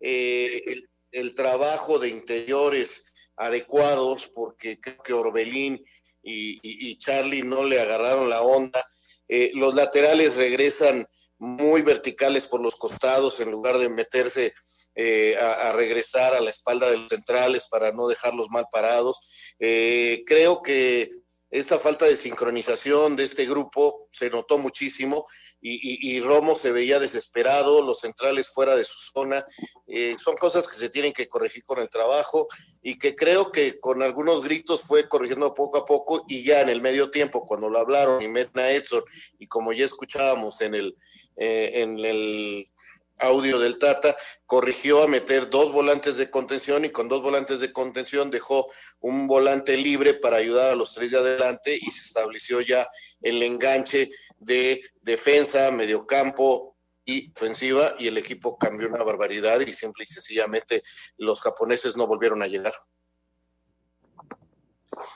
[0.00, 5.84] el, el trabajo de interiores, adecuados, porque creo que Orbelín
[6.22, 8.84] y, Charlie no le agarraron la onda.
[9.28, 11.06] Eh, los laterales regresan
[11.38, 14.52] muy verticales por los costados en lugar de meterse
[14.94, 19.18] eh, a, regresar a la espalda de los centrales para no dejarlos mal parados.
[19.58, 21.10] Eh, creo que
[21.50, 25.26] esta falta de sincronización de este grupo se notó muchísimo
[25.62, 29.44] y, Romo se veía desesperado, los centrales fuera de su zona.
[29.86, 32.48] Eh, son cosas que se tienen que corregir con el trabajo
[32.82, 36.70] y que creo que con algunos gritos fue corrigiendo poco a poco y ya en
[36.70, 39.04] el medio tiempo, cuando lo hablaron y meten a Edson
[39.38, 40.96] y como ya escuchábamos en el,
[41.36, 42.66] eh, en el
[43.20, 47.72] audio del Tata, corrigió a meter dos volantes de contención y con dos volantes de
[47.72, 48.66] contención dejó
[49.00, 52.88] un volante libre para ayudar a los tres de adelante y se estableció ya
[53.20, 60.04] el enganche de defensa, mediocampo y ofensiva y el equipo cambió una barbaridad y simple
[60.04, 60.82] y sencillamente
[61.16, 62.74] los japoneses no volvieron a llegar.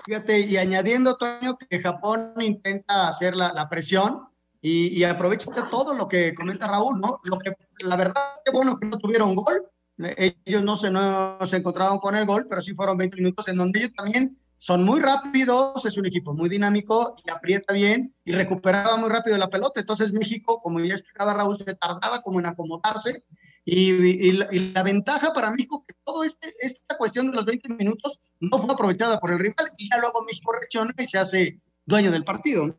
[0.06, 4.28] Fíjate, y añadiendo, Toño, que Japón intenta hacer la, la presión,
[4.66, 7.20] y, aprovecha todo lo que comenta Raúl, ¿no?
[7.24, 9.68] Lo que, la verdad, qué bueno que no tuvieron gol.
[10.16, 13.58] Ellos no se, no se encontraron con el gol, pero sí fueron 20 minutos en
[13.58, 18.32] donde ellos también son muy rápidos, es un equipo muy dinámico y aprieta bien y
[18.32, 19.80] recuperaba muy rápido la pelota.
[19.80, 23.22] Entonces México, como ya explicaba Raúl, se tardaba como en acomodarse
[23.66, 24.32] y, y,
[24.72, 28.72] la, ventaja para México que todo este, esta cuestión de los 20 minutos no fue
[28.72, 32.78] aprovechada por el rival y ya luego México reacciona y se hace dueño del partido.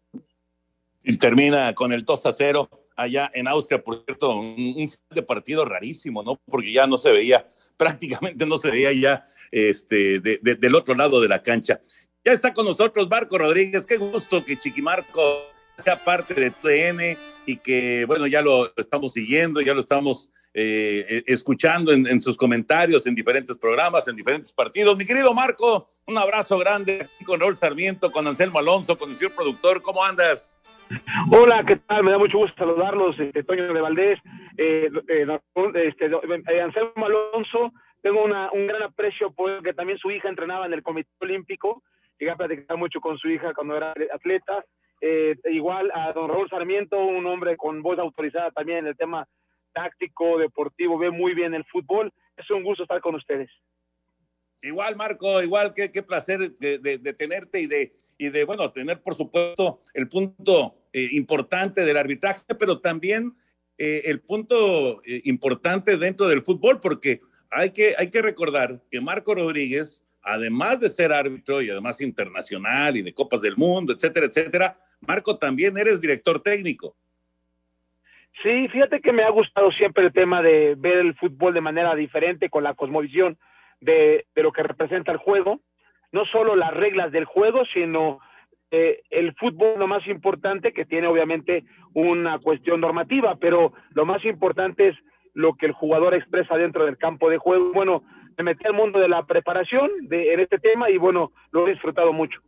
[1.05, 5.63] Y termina con el 2 a 0 allá en Austria, por cierto, un, de partido
[5.63, 6.39] rarísimo, ¿no?
[6.49, 11.27] Porque ya no se veía, prácticamente no se veía ya este, del otro lado de
[11.27, 11.79] la cancha.
[12.23, 15.21] Ya está con nosotros Marco Rodríguez, qué gusto que Chiquimarco
[15.77, 21.23] sea parte de TN y que, bueno, ya lo estamos siguiendo, ya lo estamos eh,
[21.27, 24.97] escuchando en, en, sus comentarios en diferentes programas, en diferentes partidos.
[24.97, 29.17] Mi querido Marco, un abrazo grande aquí con Raúl Sarmiento, con Anselmo Alonso, con el
[29.17, 30.57] señor productor, ¿cómo andas?
[31.31, 32.03] Hola, ¿qué tal?
[32.03, 34.19] Me da mucho gusto saludarlos, este, Toño de Valdés,
[34.57, 35.39] eh, eh,
[35.75, 37.73] este, eh, Anselmo Alonso.
[38.01, 41.81] Tengo un gran aprecio porque también su hija entrenaba en el Comité Olímpico.
[42.19, 44.63] Llegué a platicar mucho con su hija cuando era atleta.
[45.45, 49.27] igual a don Raúl Sarmiento, un hombre con voz autorizada también en el tema
[49.73, 52.13] táctico, deportivo, ve muy bien el fútbol.
[52.37, 53.49] Es un gusto estar con ustedes.
[54.61, 59.15] Igual, Marco, igual, qué, qué placer de tenerte y de y de, bueno, tener, por
[59.15, 63.33] supuesto, el punto eh, importante del arbitraje, pero también
[63.77, 69.01] eh, el punto eh, importante dentro del fútbol, porque hay que, hay que recordar que
[69.01, 74.27] Marco Rodríguez, además de ser árbitro y además internacional y de Copas del Mundo, etcétera,
[74.27, 76.95] etcétera, Marco, también eres director técnico.
[78.43, 81.95] Sí, fíjate que me ha gustado siempre el tema de ver el fútbol de manera
[81.95, 83.37] diferente, con la cosmovisión
[83.79, 85.61] de, de lo que representa el juego
[86.11, 88.19] no solo las reglas del juego, sino
[88.71, 91.63] eh, el fútbol lo más importante, que tiene obviamente
[91.93, 94.95] una cuestión normativa, pero lo más importante es
[95.33, 97.71] lo que el jugador expresa dentro del campo de juego.
[97.73, 98.03] Bueno,
[98.37, 101.71] me metí al mundo de la preparación de, en este tema y bueno, lo he
[101.71, 102.39] disfrutado mucho.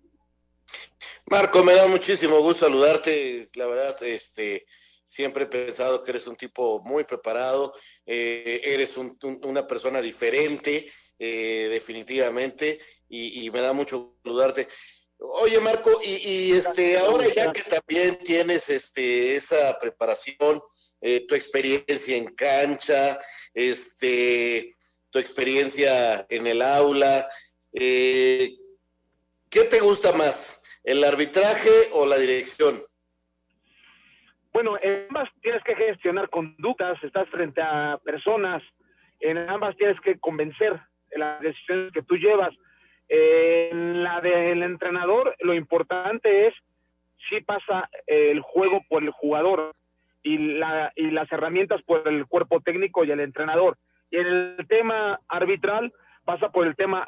[1.30, 3.48] Marco, me da muchísimo gusto saludarte.
[3.56, 4.66] La verdad, este,
[5.04, 7.74] siempre he pensado que eres un tipo muy preparado,
[8.06, 10.86] eh, eres una persona diferente,
[11.20, 14.68] eh, definitivamente, y, me da mucho saludarte.
[15.18, 20.62] Oye, Marco, y, este, ahora ya que también tienes este, esa preparación,
[21.02, 23.20] eh, tu experiencia en cancha,
[23.54, 24.76] este,
[25.10, 27.28] tu experiencia en el aula,
[27.74, 28.56] eh,
[29.50, 32.84] ¿qué te gusta más, el arbitraje o la dirección?
[34.54, 38.64] Bueno, en ambas tienes que gestionar conductas, estás frente a personas,
[39.20, 40.80] en ambas tienes que convencer
[41.16, 42.54] las decisiones que tú llevas.
[43.10, 46.54] En la del entrenador, lo importante es
[47.30, 49.74] si pasa el juego por el jugador
[50.24, 53.78] y, la, y las herramientas por el cuerpo técnico y el entrenador.
[54.12, 55.94] Y en el tema arbitral
[56.26, 57.08] pasa por el tema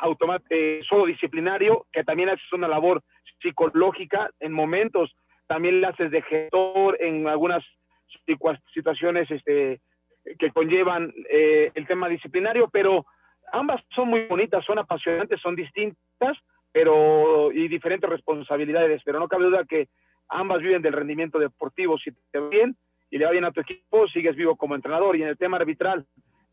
[0.50, 3.04] eh, solo disciplinario, que también haces una labor
[3.42, 5.14] psicológica en momentos,
[5.48, 7.64] también le haces de gestor en algunas
[8.74, 9.82] situaciones este,
[10.38, 13.06] que conllevan eh, el tema disciplinario, pero
[13.52, 16.38] ambas son muy bonitas, son apasionantes, son distintas,
[16.72, 19.90] pero y diferentes responsabilidades, pero no cabe duda que
[20.30, 21.98] ambas viven del rendimiento deportivo.
[21.98, 22.78] Si te va bien
[23.10, 25.16] y le va bien a tu equipo, sigues vivo como entrenador.
[25.16, 26.06] Y en el tema arbitral,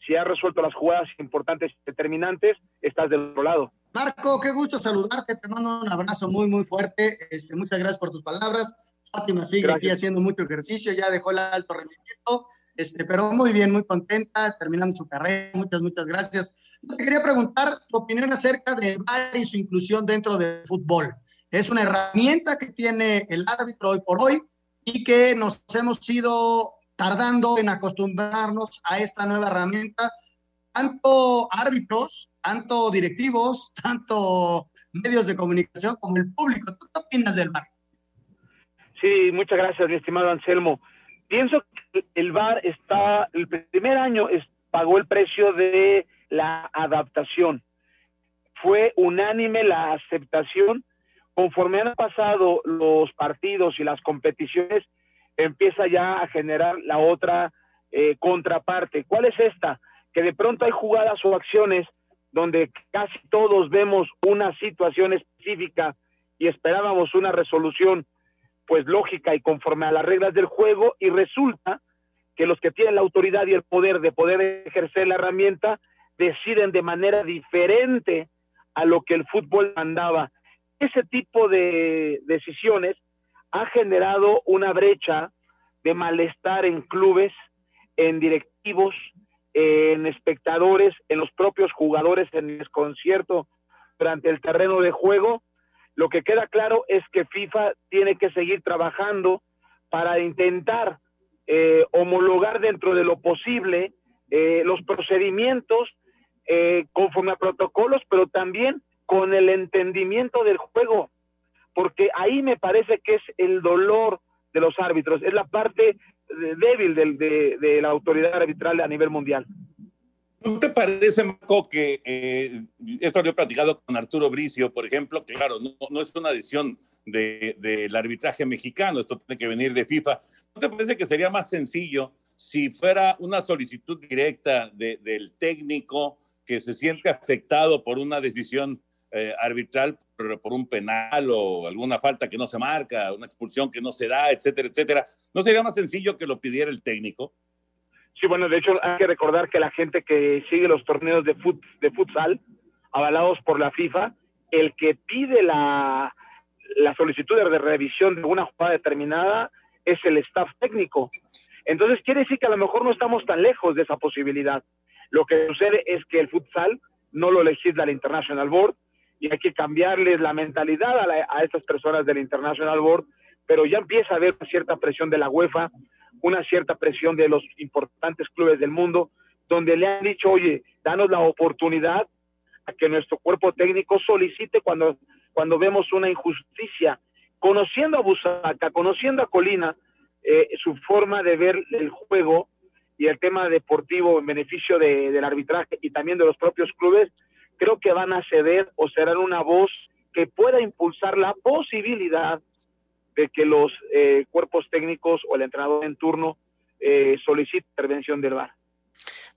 [0.07, 3.73] si has resuelto las jugadas importantes y determinantes, estás del otro lado.
[3.93, 7.19] Marco, qué gusto saludarte, te mando un abrazo muy, muy fuerte.
[7.31, 8.75] Este, muchas gracias por tus palabras.
[9.11, 12.47] Fátima sigue aquí haciendo mucho ejercicio, ya dejó el alto rendimiento
[12.77, 15.51] este, pero muy bien, muy contenta, terminando su carrera.
[15.55, 16.55] Muchas, muchas gracias.
[16.89, 21.15] Te quería preguntar tu opinión acerca del VAR y su inclusión dentro del fútbol.
[21.51, 24.43] Es una herramienta que tiene el árbitro hoy por hoy
[24.85, 30.11] y que nos hemos ido tardando en acostumbrarnos a esta nueva herramienta,
[30.73, 36.77] tanto árbitros, tanto directivos, tanto medios de comunicación como el público.
[36.79, 37.69] ¿Tú qué opinas del VAR?
[39.01, 40.81] Sí, muchas gracias, mi estimado Anselmo.
[41.29, 44.29] Pienso que el VAR está, el primer año
[44.71, 47.63] pagó el precio de la adaptación.
[48.63, 50.85] Fue unánime la aceptación.
[51.35, 54.85] Conforme han pasado los partidos y las competiciones,
[55.37, 57.53] empieza ya a generar la otra
[57.93, 59.05] eh, contraparte.
[59.05, 59.81] ¿Cuál es esta?
[60.13, 61.87] Que de pronto hay jugadas o acciones
[62.33, 65.95] donde casi todos vemos una situación específica
[66.39, 68.07] y esperábamos una resolución
[68.67, 71.81] pues lógica y conforme a las reglas del juego y resulta
[72.35, 75.81] que los que tienen la autoridad y el poder de poder ejercer la herramienta
[76.19, 78.29] deciden de manera diferente
[78.75, 80.31] a lo que el fútbol mandaba.
[80.79, 82.97] Ese tipo de decisiones
[83.53, 85.31] ha generado una brecha
[85.83, 87.33] de malestar en clubes,
[87.97, 88.95] en directivos,
[89.55, 93.49] en espectadores, en los propios jugadores en el desconcierto
[93.99, 95.43] durante el terreno de juego.
[95.97, 99.43] Lo que queda claro es que FIFA tiene que seguir trabajando
[99.89, 100.99] para intentar
[101.47, 103.95] eh, homologar dentro de lo posible
[104.31, 105.89] eh, los procedimientos
[106.47, 111.11] eh, conforme a protocolos, pero también con el entendimiento del juego,
[111.75, 114.21] porque ahí me parece que es el dolor
[114.53, 115.97] de los árbitros, es la parte
[116.29, 119.47] débil de, de la autoridad arbitral a nivel mundial.
[120.47, 122.65] ¿No te parece, Marco, que eh,
[123.01, 125.25] esto lo he platicado con Arturo Bricio, por ejemplo?
[125.25, 129.85] Claro, no, no es una decisión del de, arbitraje mexicano, esto tiene que venir de
[129.85, 130.23] FIFA.
[130.55, 136.21] ¿No te parece que sería más sencillo si fuera una solicitud directa de, del técnico
[136.45, 138.81] que se siente afectado por una decisión
[139.11, 143.69] eh, arbitral, por, por un penal o alguna falta que no se marca, una expulsión
[143.69, 145.07] que no se da, etcétera, etcétera?
[145.35, 147.35] ¿No sería más sencillo que lo pidiera el técnico?
[148.21, 151.35] Sí, bueno, de hecho hay que recordar que la gente que sigue los torneos de,
[151.35, 152.41] fut, de futsal,
[152.93, 154.15] avalados por la FIFA,
[154.51, 156.15] el que pide la,
[156.77, 159.51] la solicitud de revisión de una jugada determinada
[159.85, 161.11] es el staff técnico.
[161.67, 164.65] Entonces quiere decir que a lo mejor no estamos tan lejos de esa posibilidad.
[165.11, 166.81] Lo que sucede es que el futsal
[167.13, 168.77] no lo legisla el International Board
[169.21, 173.05] y hay que cambiarles la mentalidad a, la, a estas personas del International Board,
[173.47, 175.71] pero ya empieza a haber cierta presión de la UEFA
[176.23, 179.11] una cierta presión de los importantes clubes del mundo,
[179.49, 182.07] donde le han dicho, oye, danos la oportunidad
[182.67, 184.97] a que nuestro cuerpo técnico solicite cuando,
[185.33, 186.99] cuando vemos una injusticia.
[187.39, 189.77] Conociendo a Busaca, conociendo a Colina,
[190.25, 192.49] eh, su forma de ver el juego
[192.99, 197.13] y el tema deportivo en beneficio de, del arbitraje y también de los propios clubes,
[197.57, 199.71] creo que van a ceder o serán una voz
[200.13, 202.41] que pueda impulsar la posibilidad
[203.17, 206.37] de que los eh, cuerpos técnicos o el entrenador en turno
[206.79, 208.53] eh, solicite intervención del VAR.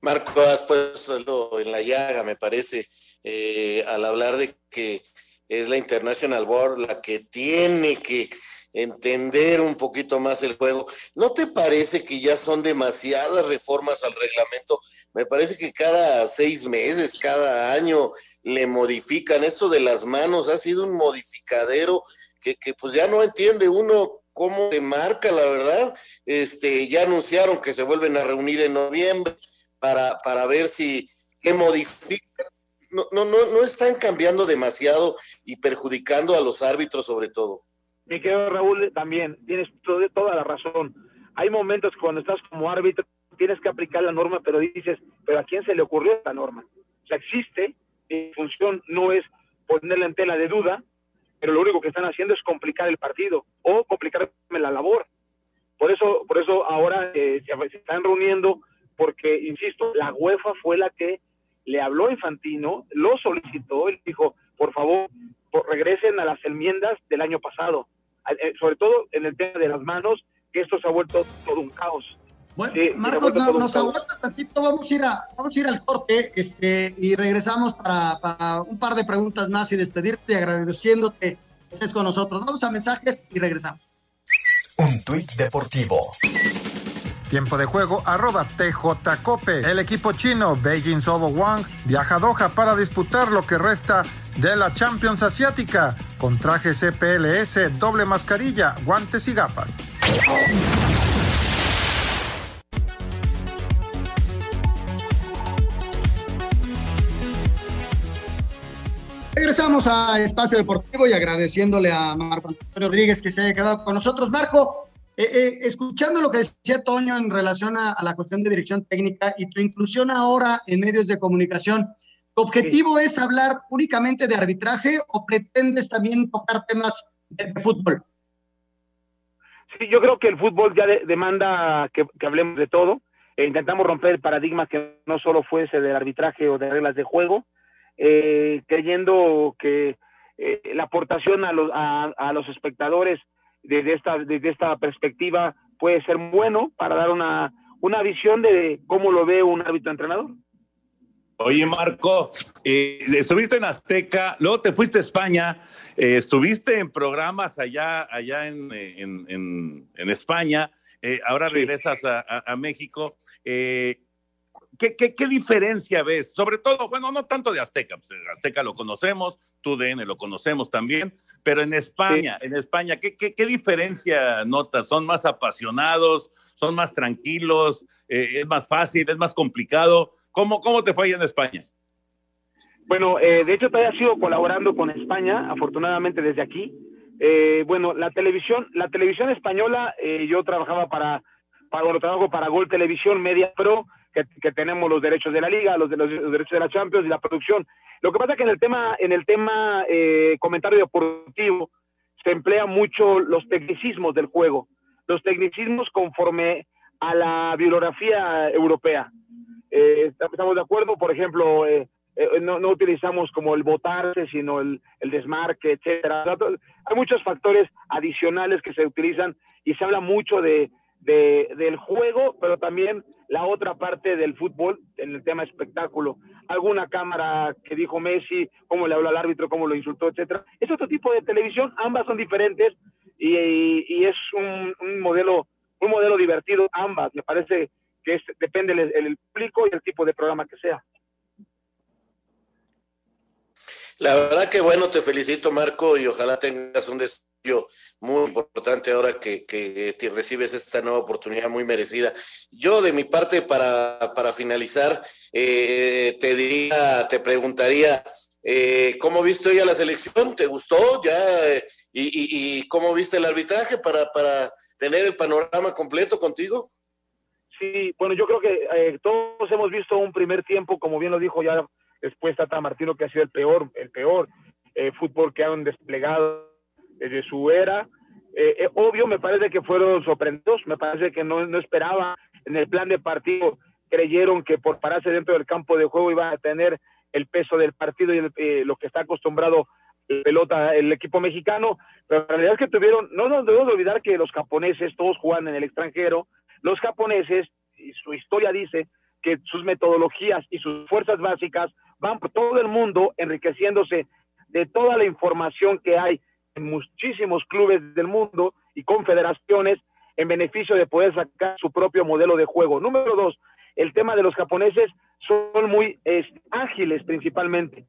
[0.01, 2.87] Marco, has puesto en la llaga, me parece,
[3.23, 5.01] eh, al hablar de que
[5.47, 8.29] es la International Board la que tiene que
[8.71, 10.85] entender un poquito más el juego.
[11.15, 14.79] ¿No te parece que ya son demasiadas reformas al reglamento?
[15.13, 18.11] Me parece que cada seis meses, cada año
[18.43, 19.43] le modifican.
[19.43, 22.03] Esto de las manos ha sido un modificadero
[22.41, 25.93] que, que pues ya no entiende uno cómo se marca, la verdad.
[26.25, 29.33] Este, ya anunciaron que se vuelven a reunir en noviembre
[29.79, 31.09] para, para ver si
[31.41, 32.47] qué modifican.
[32.91, 37.63] No, no, no, no están cambiando demasiado y perjudicando a los árbitros sobre todo.
[38.05, 40.95] Mi querido Raúl, también tienes toda la razón.
[41.35, 43.05] Hay momentos cuando estás como árbitro
[43.37, 46.65] tienes que aplicar la norma, pero dices, pero ¿a quién se le ocurrió esta norma?
[47.03, 47.75] O sea, existe,
[48.09, 49.23] mi función no es
[49.65, 50.83] ponerla en tela de duda,
[51.39, 55.07] pero lo único que están haciendo es complicar el partido o complicarme la labor.
[55.77, 58.59] Por eso, por eso ahora eh, se están reuniendo,
[58.97, 61.21] porque, insisto, la UEFA fue la que
[61.65, 65.09] le habló a Infantino, lo solicitó, él dijo, por favor,
[65.69, 67.87] regresen a las enmiendas del año pasado,
[68.29, 71.61] eh, sobre todo en el tema de las manos, que esto se ha vuelto todo
[71.61, 72.18] un caos.
[72.59, 76.93] Bueno, Marcos, nos aguantas tantito, vamos a ir a, vamos a ir al corte este,
[76.97, 81.37] y regresamos para, para un par de preguntas más y despedirte agradeciéndote
[81.69, 82.45] que estés con nosotros.
[82.45, 83.89] Vamos a mensajes y regresamos.
[84.75, 86.01] Un tuit deportivo.
[87.29, 89.59] Tiempo de juego, arroba TJCope.
[89.59, 94.03] El equipo chino Beijing Sobo Wang viaja a Doha para disputar lo que resta
[94.35, 99.71] de la Champions Asiática con traje CPLS, doble mascarilla, guantes y gafas.
[109.39, 113.93] Regresamos a Espacio Deportivo y agradeciéndole a Marco Antonio Rodríguez que se haya quedado con
[113.93, 114.29] nosotros.
[114.29, 118.83] Marco, eh, eh, escuchando lo que decía Toño en relación a, la cuestión de dirección
[118.83, 121.87] técnica y tu inclusión ahora en medios de comunicación,
[122.35, 128.03] ¿tu objetivo es hablar únicamente de arbitraje o pretendes también tocar temas de, fútbol?
[129.77, 133.01] Sí, yo creo que el fútbol ya de, demanda que, hablemos de todo.
[133.37, 137.03] E intentamos romper el paradigma que no solo fuese del arbitraje o de reglas de
[137.03, 137.45] juego,
[138.01, 139.97] eh, creyendo que
[140.37, 143.19] eh, la aportación a los, a, a los espectadores
[143.61, 149.11] desde esta, desde esta perspectiva puede ser bueno para dar una, una visión de cómo
[149.11, 150.31] lo ve un árbitro entrenador.
[151.41, 152.31] Oye, Marco,
[152.65, 155.61] eh, estuviste en Azteca, luego te fuiste a España,
[155.95, 159.25] eh, estuviste en programas allá, allá en, en,
[159.95, 160.69] en, España,
[161.01, 163.15] eh, ahora regresas a, a, México.
[164.79, 166.33] ¿Qué, qué, qué, diferencia ves?
[166.33, 170.71] Sobre todo, bueno, no tanto de Azteca, pues, Azteca lo conocemos, tu DN lo conocemos
[170.71, 171.13] también,
[171.43, 174.87] pero en España, en España, ¿qué, ¿qué, qué, diferencia notas?
[174.87, 176.31] ¿Son más apasionados?
[176.55, 177.85] ¿Son más tranquilos?
[178.07, 179.07] ¿Es más fácil?
[179.07, 180.15] ¿Es más complicado?
[180.31, 181.65] ¿Cómo, cómo te fue ahí en España?
[182.89, 186.73] Bueno, eh, de hecho todavía sigo colaborando con España, afortunadamente desde aquí.
[187.19, 191.21] Eh, bueno, la televisión, la televisión española, eh, yo trabajaba para,
[191.69, 195.49] para, bueno, trabajo para Gol Televisión Media Pro, que, que, tenemos los derechos de la
[195.49, 197.65] liga, los, de, los, derechos de la Champions y la producción.
[198.01, 199.85] Lo que pasa es que en el tema, en el tema
[200.39, 201.69] comentario deportivo,
[202.23, 204.67] se emplea mucho los tecnicismos del juego,
[205.07, 206.67] los tecnicismos conforme
[206.99, 209.09] a la bibliografía europea.
[209.71, 214.81] Eh, estamos de acuerdo, por ejemplo, eh, eh, no, utilizamos como el botarse, sino el,
[215.01, 216.23] desmarque, etcétera.
[216.23, 220.69] Hay muchos factores adicionales que se utilizan y se habla mucho de,
[220.99, 226.17] de, del juego, pero también la otra parte del fútbol, en el tema espectáculo.
[226.47, 230.43] Alguna cámara que dijo Messi, cómo le habló al árbitro, cómo lo insultó, etcétera.
[230.59, 232.73] Es otro tipo de televisión, ambas son diferentes
[233.17, 235.47] y, es un, un modelo
[235.81, 237.13] un modelo divertido, ambas.
[237.13, 237.69] Me parece
[238.03, 240.83] que depende el, el público y el tipo de programa que sea.
[243.99, 247.28] La verdad que bueno, te felicito Marco y ojalá tengas un desarrollo
[248.01, 252.13] muy importante ahora que, que recibes esta nueva oportunidad muy merecida.
[252.51, 258.03] Yo de mi parte para, para finalizar, eh, te diría, te preguntaría,
[258.43, 260.35] eh, ¿cómo viste hoy a la selección?
[260.35, 261.47] ¿Te gustó ya?
[261.47, 266.65] Eh, y, y, y, cómo viste el arbitraje para, para tener el panorama completo contigo?
[267.57, 271.19] Sí, bueno, yo creo que eh, todos hemos visto un primer tiempo, como bien lo
[271.19, 271.65] dijo ya
[272.01, 274.29] después Tata Martino, que ha sido el peor, el peor
[274.75, 276.48] eh, fútbol que han desplegado
[276.99, 277.87] desde su era.
[278.35, 282.69] Eh, obvio, me parece que fueron sorprendidos, me parece que no, no esperaba en el
[282.69, 283.57] plan de partido,
[283.89, 286.79] creyeron que por pararse dentro del campo de juego iba a tener
[287.11, 289.67] el peso del partido y lo que está acostumbrado
[290.07, 291.77] el pelota el equipo mexicano,
[292.07, 295.47] pero la realidad es que tuvieron, no nos debemos olvidar que los japoneses todos juegan
[295.47, 296.27] en el extranjero,
[296.61, 297.47] los japoneses,
[297.77, 298.87] y su historia dice
[299.21, 304.07] que sus metodologías y sus fuerzas básicas van por todo el mundo enriqueciéndose
[304.47, 306.19] de toda la información que hay en
[306.57, 309.79] muchísimos clubes del mundo y confederaciones
[310.17, 312.79] en beneficio de poder sacar su propio modelo de juego.
[312.79, 313.39] Número dos,
[313.75, 314.91] el tema de los japoneses
[315.27, 315.99] son muy
[316.51, 317.85] ágiles principalmente.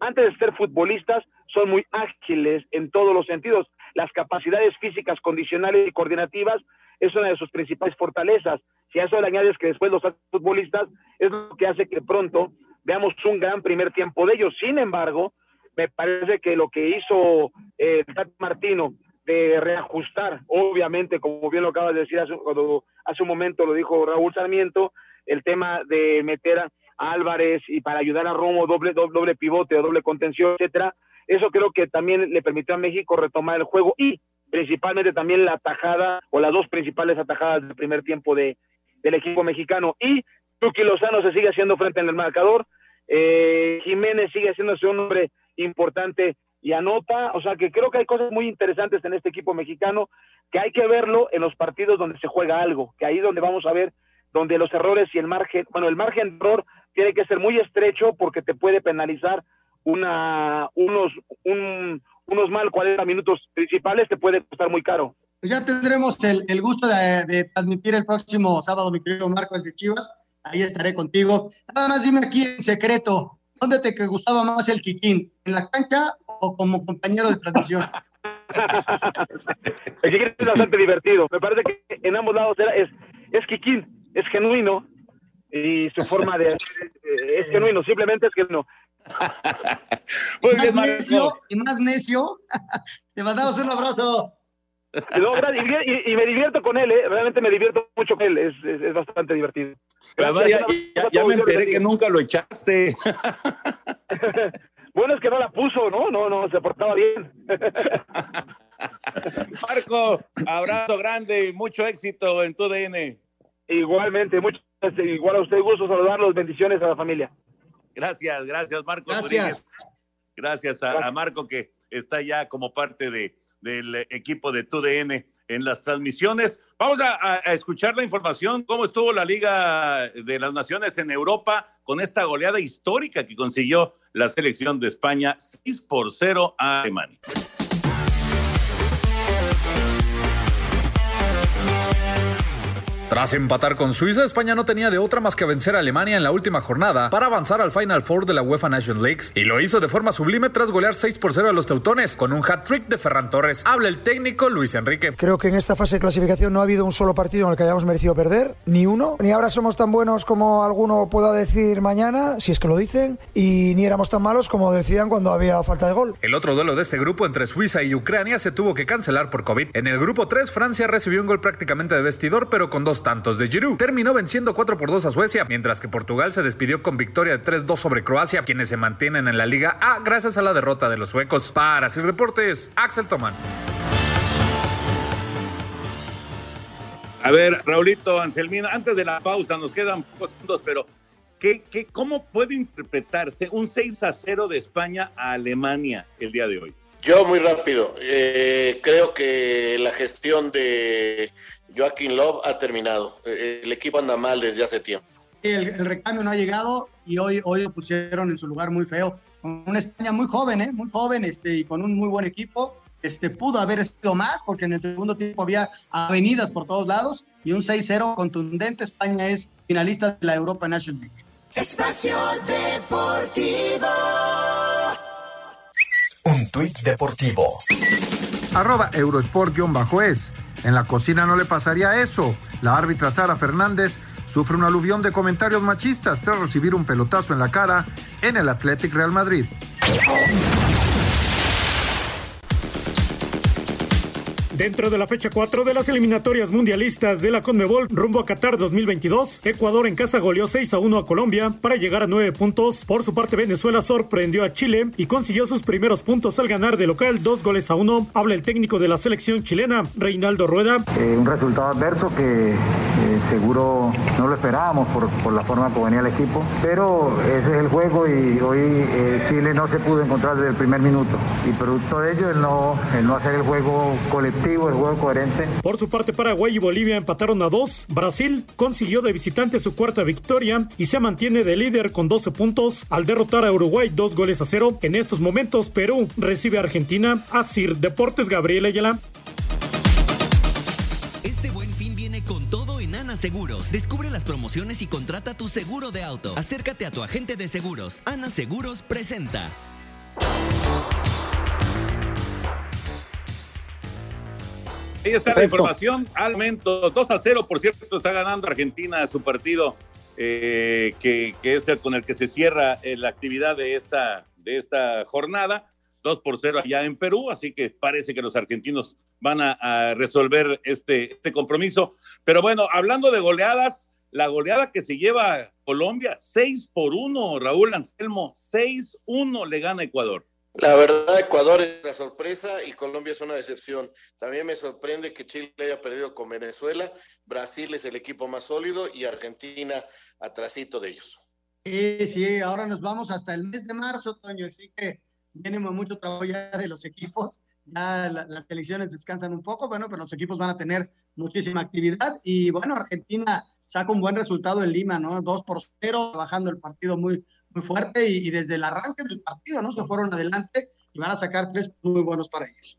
[0.00, 3.66] Antes de ser futbolistas, son muy ágiles en todos los sentidos.
[3.94, 6.62] Las capacidades físicas, condicionales y coordinativas
[7.00, 8.60] es una de sus principales fortalezas.
[8.92, 10.88] Si a eso le añades que después los futbolistas,
[11.18, 12.52] es lo que hace que pronto
[12.84, 14.56] veamos un gran primer tiempo de ellos.
[14.60, 15.34] Sin embargo,
[15.76, 18.04] me parece que lo que hizo eh,
[18.38, 22.34] Martino de reajustar, obviamente, como bien lo acaba de decir hace,
[23.04, 24.92] hace un momento, lo dijo Raúl Sarmiento,
[25.26, 29.76] el tema de meter a Álvarez y para ayudar a Romo doble, doble, doble pivote
[29.76, 30.94] o doble contención, etcétera,
[31.26, 34.20] eso creo que también le permitió a México retomar el juego y
[34.50, 38.56] principalmente también la atajada o las dos principales atajadas del primer tiempo de,
[39.02, 39.96] del equipo mexicano.
[39.98, 40.22] Y
[40.60, 42.64] Tuki Lozano se sigue haciendo frente en el marcador,
[43.08, 48.06] eh, Jiménez sigue haciéndose un hombre importante y anota, o sea que creo que hay
[48.06, 50.08] cosas muy interesantes en este equipo mexicano
[50.50, 53.40] que hay que verlo en los partidos donde se juega algo, que ahí es donde
[53.40, 53.92] vamos a ver
[54.32, 57.58] donde los errores y el margen, bueno, el margen de error tiene que ser muy
[57.58, 59.44] estrecho porque te puede penalizar
[59.84, 61.12] una, unos,
[61.44, 65.14] un, unos mal 40 minutos principales te puede costar muy caro.
[65.40, 69.74] Pues ya tendremos el, el gusto de, transmitir el próximo sábado, mi querido Marcos de
[69.74, 70.12] Chivas.
[70.42, 71.50] Ahí estaré contigo.
[71.74, 75.32] Nada más dime aquí en secreto, ¿dónde te gustaba más el Kikín?
[75.44, 77.82] ¿En la cancha o como compañero de transmisión?
[80.02, 81.26] el Kikín es bastante divertido.
[81.30, 82.88] Me parece que en ambos lados era, es,
[83.32, 84.86] es Kikín, es genuino
[85.50, 88.66] y su forma de es genuino, simplemente es que no.
[90.42, 92.38] Muy y, más necio, y más necio,
[93.14, 94.32] te mandamos un abrazo.
[94.92, 97.08] y, y, me divierto con él, ¿eh?
[97.08, 99.76] realmente me divierto mucho con él, es, es, es bastante divertido.
[100.16, 100.32] Ya,
[100.94, 102.94] ya, ya me enteré que nunca lo echaste.
[104.94, 106.10] bueno, es que no la puso, ¿no?
[106.10, 107.32] No, no, se portaba bien.
[109.68, 113.18] Marco, abrazo grande y mucho éxito en tu DN.
[113.68, 114.58] Igualmente, mucho,
[114.98, 117.30] igual a usted, gusto saludarlos, bendiciones a la familia.
[117.94, 119.10] Gracias, gracias Marco.
[119.10, 119.66] Gracias.
[120.36, 125.64] Gracias a, a, Marco que está ya como parte de, del equipo de TUDN en
[125.64, 126.60] las transmisiones.
[126.78, 132.00] Vamos a, escuchar la información, cómo estuvo la Liga de las Naciones en Europa con
[132.00, 137.18] esta goleada histórica que consiguió la selección de España 6 por 0 a Alemania.
[143.16, 146.22] Tras empatar con Suiza, España no tenía de otra más que vencer a Alemania en
[146.22, 149.58] la última jornada para avanzar al Final Four de la UEFA Nation Leagues y lo
[149.58, 152.88] hizo de forma sublime tras golear 6 por 0 a los teutones con un hat-trick
[152.88, 153.62] de Ferran Torres.
[153.64, 155.14] Habla el técnico Luis Enrique.
[155.16, 157.56] Creo que en esta fase de clasificación no ha habido un solo partido en el
[157.56, 161.80] que hayamos merecido perder, ni uno, ni ahora somos tan buenos como alguno pueda decir
[161.80, 165.62] mañana, si es que lo dicen, y ni éramos tan malos como decían cuando había
[165.62, 166.16] falta de gol.
[166.20, 169.42] El otro duelo de este grupo entre Suiza y Ucrania se tuvo que cancelar por
[169.42, 169.68] COVID.
[169.72, 173.38] En el grupo 3, Francia recibió un gol prácticamente de vestidor, pero con dos tantos
[173.38, 173.76] de Giroud.
[173.76, 177.44] Terminó venciendo 4 por 2 a Suecia, mientras que Portugal se despidió con victoria de
[177.44, 180.98] 3-2 sobre Croacia, quienes se mantienen en la Liga A gracias a la derrota de
[180.98, 181.52] los suecos.
[181.52, 183.32] Para Sir Deportes, Axel Tomán.
[187.22, 190.84] A ver, Raulito, Anselmina, antes de la pausa, nos quedan pocos segundos, pero
[191.38, 196.48] ¿qué, qué, cómo puede interpretarse un 6 a 0 de España a Alemania el día
[196.48, 196.74] de hoy?
[197.02, 201.30] Yo muy rápido, eh, creo que la gestión de
[201.76, 203.20] Joaquín Love ha terminado.
[203.24, 205.06] Eh, el equipo anda mal desde hace tiempo.
[205.42, 209.18] El, recambio no ha llegado y hoy, hoy lo pusieron en su lugar muy feo.
[209.42, 210.72] Con una España muy joven, ¿eh?
[210.72, 212.76] muy joven este, y con un muy buen equipo.
[213.02, 217.24] Este, pudo haber sido más porque en el segundo tiempo había avenidas por todos lados
[217.44, 218.82] y un 6-0 contundente.
[218.82, 221.24] España es finalista de la Europa National League.
[221.54, 222.16] Espacio
[222.46, 223.86] Deportivo.
[226.24, 227.58] Un tuit deportivo.
[228.54, 230.32] Arroba Eurosport-es.
[230.64, 232.34] En la cocina no le pasaría eso.
[232.62, 237.38] La árbitra Sara Fernández sufre un aluvión de comentarios machistas tras recibir un pelotazo en
[237.38, 237.84] la cara
[238.22, 239.46] en el Athletic Real Madrid.
[244.56, 248.56] Dentro de la fecha 4 de las eliminatorias mundialistas de la Conmebol rumbo a Qatar
[248.56, 252.86] 2022, Ecuador en casa goleó 6 a 1 a Colombia para llegar a 9 puntos.
[252.86, 256.86] Por su parte, Venezuela sorprendió a Chile y consiguió sus primeros puntos al ganar de
[256.86, 258.06] local 2 goles a 1.
[258.14, 260.78] Habla el técnico de la selección chilena, Reinaldo Rueda.
[260.98, 262.56] Eh, un resultado adverso que eh,
[263.28, 267.60] seguro no lo esperábamos por, por, la forma como venía el equipo, pero ese es
[267.60, 271.18] el juego y hoy eh, Chile no se pudo encontrar desde el primer minuto.
[271.46, 275.46] Y producto de ello, el no, el no hacer el juego colectivo el juego coherente.
[275.62, 277.84] Por su parte, Paraguay y Bolivia empataron a dos.
[277.88, 282.86] Brasil consiguió de visitante su cuarta victoria y se mantiene de líder con 12 puntos
[282.88, 284.78] al derrotar a Uruguay dos goles a cero.
[284.82, 287.24] En estos momentos, Perú recibe a Argentina.
[287.30, 288.98] Asir Deportes Gabriel Ayala.
[291.24, 293.72] Este buen fin viene con todo en Ana Seguros.
[293.72, 296.34] Descubre las promociones y contrata tu seguro de auto.
[296.36, 298.02] Acércate a tu agente de seguros.
[298.04, 299.50] Ana Seguros presenta.
[305.06, 306.08] Ahí está la información.
[306.14, 309.76] Al momento, 2 a 0, por cierto, está ganando Argentina su partido,
[310.16, 314.56] eh, que, es el con el que se cierra eh, la actividad de esta, de
[314.56, 315.72] esta jornada.
[316.02, 320.60] 2 por 0 allá en Perú, así que parece que los argentinos van a, resolver
[320.64, 321.94] este, este compromiso.
[322.24, 327.74] Pero bueno, hablando de goleadas, la goleada que se lleva Colombia, 6 por 1, Raúl
[327.74, 330.26] Anselmo, 6-1 le gana Ecuador.
[330.62, 333.90] La verdad, Ecuador es la sorpresa y Colombia es una decepción.
[334.18, 336.90] También me sorprende que Chile haya perdido con Venezuela,
[337.26, 339.74] Brasil es el equipo más sólido y Argentina
[340.18, 341.20] atrasito de ellos.
[341.66, 345.02] Sí, sí, ahora nos vamos hasta el mes de marzo, Toño, así que
[345.34, 347.42] viene mucho trabajo ya de los equipos.
[347.66, 352.18] Ya las selecciones descansan un poco, bueno, pero los equipos van a tener muchísima actividad
[352.22, 355.20] y bueno, Argentina saca un buen resultado en Lima, ¿no?
[355.20, 357.24] Dos por cero, bajando el partido muy,
[357.56, 359.72] muy fuerte y, desde el arranque del partido, ¿no?
[359.72, 362.78] Se fueron adelante y van a sacar tres muy buenos para ellos.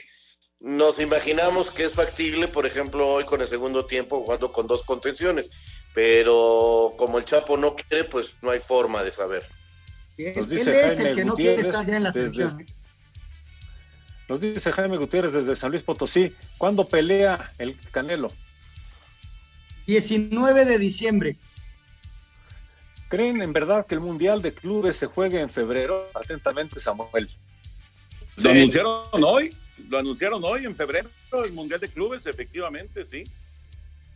[0.60, 4.84] nos imaginamos que es factible, por ejemplo, hoy con el segundo tiempo jugando con dos
[4.84, 5.50] contenciones,
[5.96, 9.42] pero como el Chapo no quiere, pues no hay forma de saber.
[10.18, 12.64] Él, es el que no quiere estar ya en la selección.
[14.28, 18.32] Nos dice Jaime Gutiérrez desde San Luis Potosí, ¿cuándo pelea el Canelo?
[19.88, 21.38] 19 de diciembre.
[23.10, 26.08] ¿Creen en verdad que el Mundial de Clubes se juegue en febrero?
[26.14, 27.28] Atentamente, Samuel.
[28.38, 29.56] Lo anunciaron hoy,
[29.90, 31.10] lo anunciaron hoy en febrero,
[31.44, 33.24] el Mundial de Clubes, efectivamente, sí.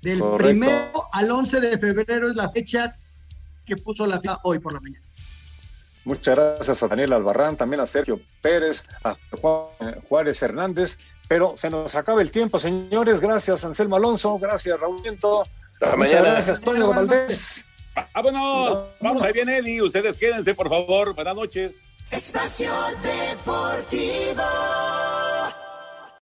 [0.01, 2.95] Del primero al 11 de febrero es la fecha
[3.65, 5.03] que puso la FIFA hoy por la mañana.
[6.05, 10.97] Muchas gracias a Daniel Albarrán, también a Sergio Pérez, a Juan Juárez Hernández.
[11.27, 13.21] Pero se nos acaba el tiempo, señores.
[13.21, 14.37] Gracias, Anselmo Alonso.
[14.37, 15.43] Gracias, Raúl Viento.
[15.97, 17.65] Muchas gracias, Toño Valdés.
[18.13, 18.87] Vámonos.
[18.99, 19.81] Vamos, ahí viene Eddie.
[19.81, 21.13] Ustedes quédense, por favor.
[21.13, 21.75] Buenas noches.
[22.11, 22.71] Espacio
[23.01, 24.43] Deportivo.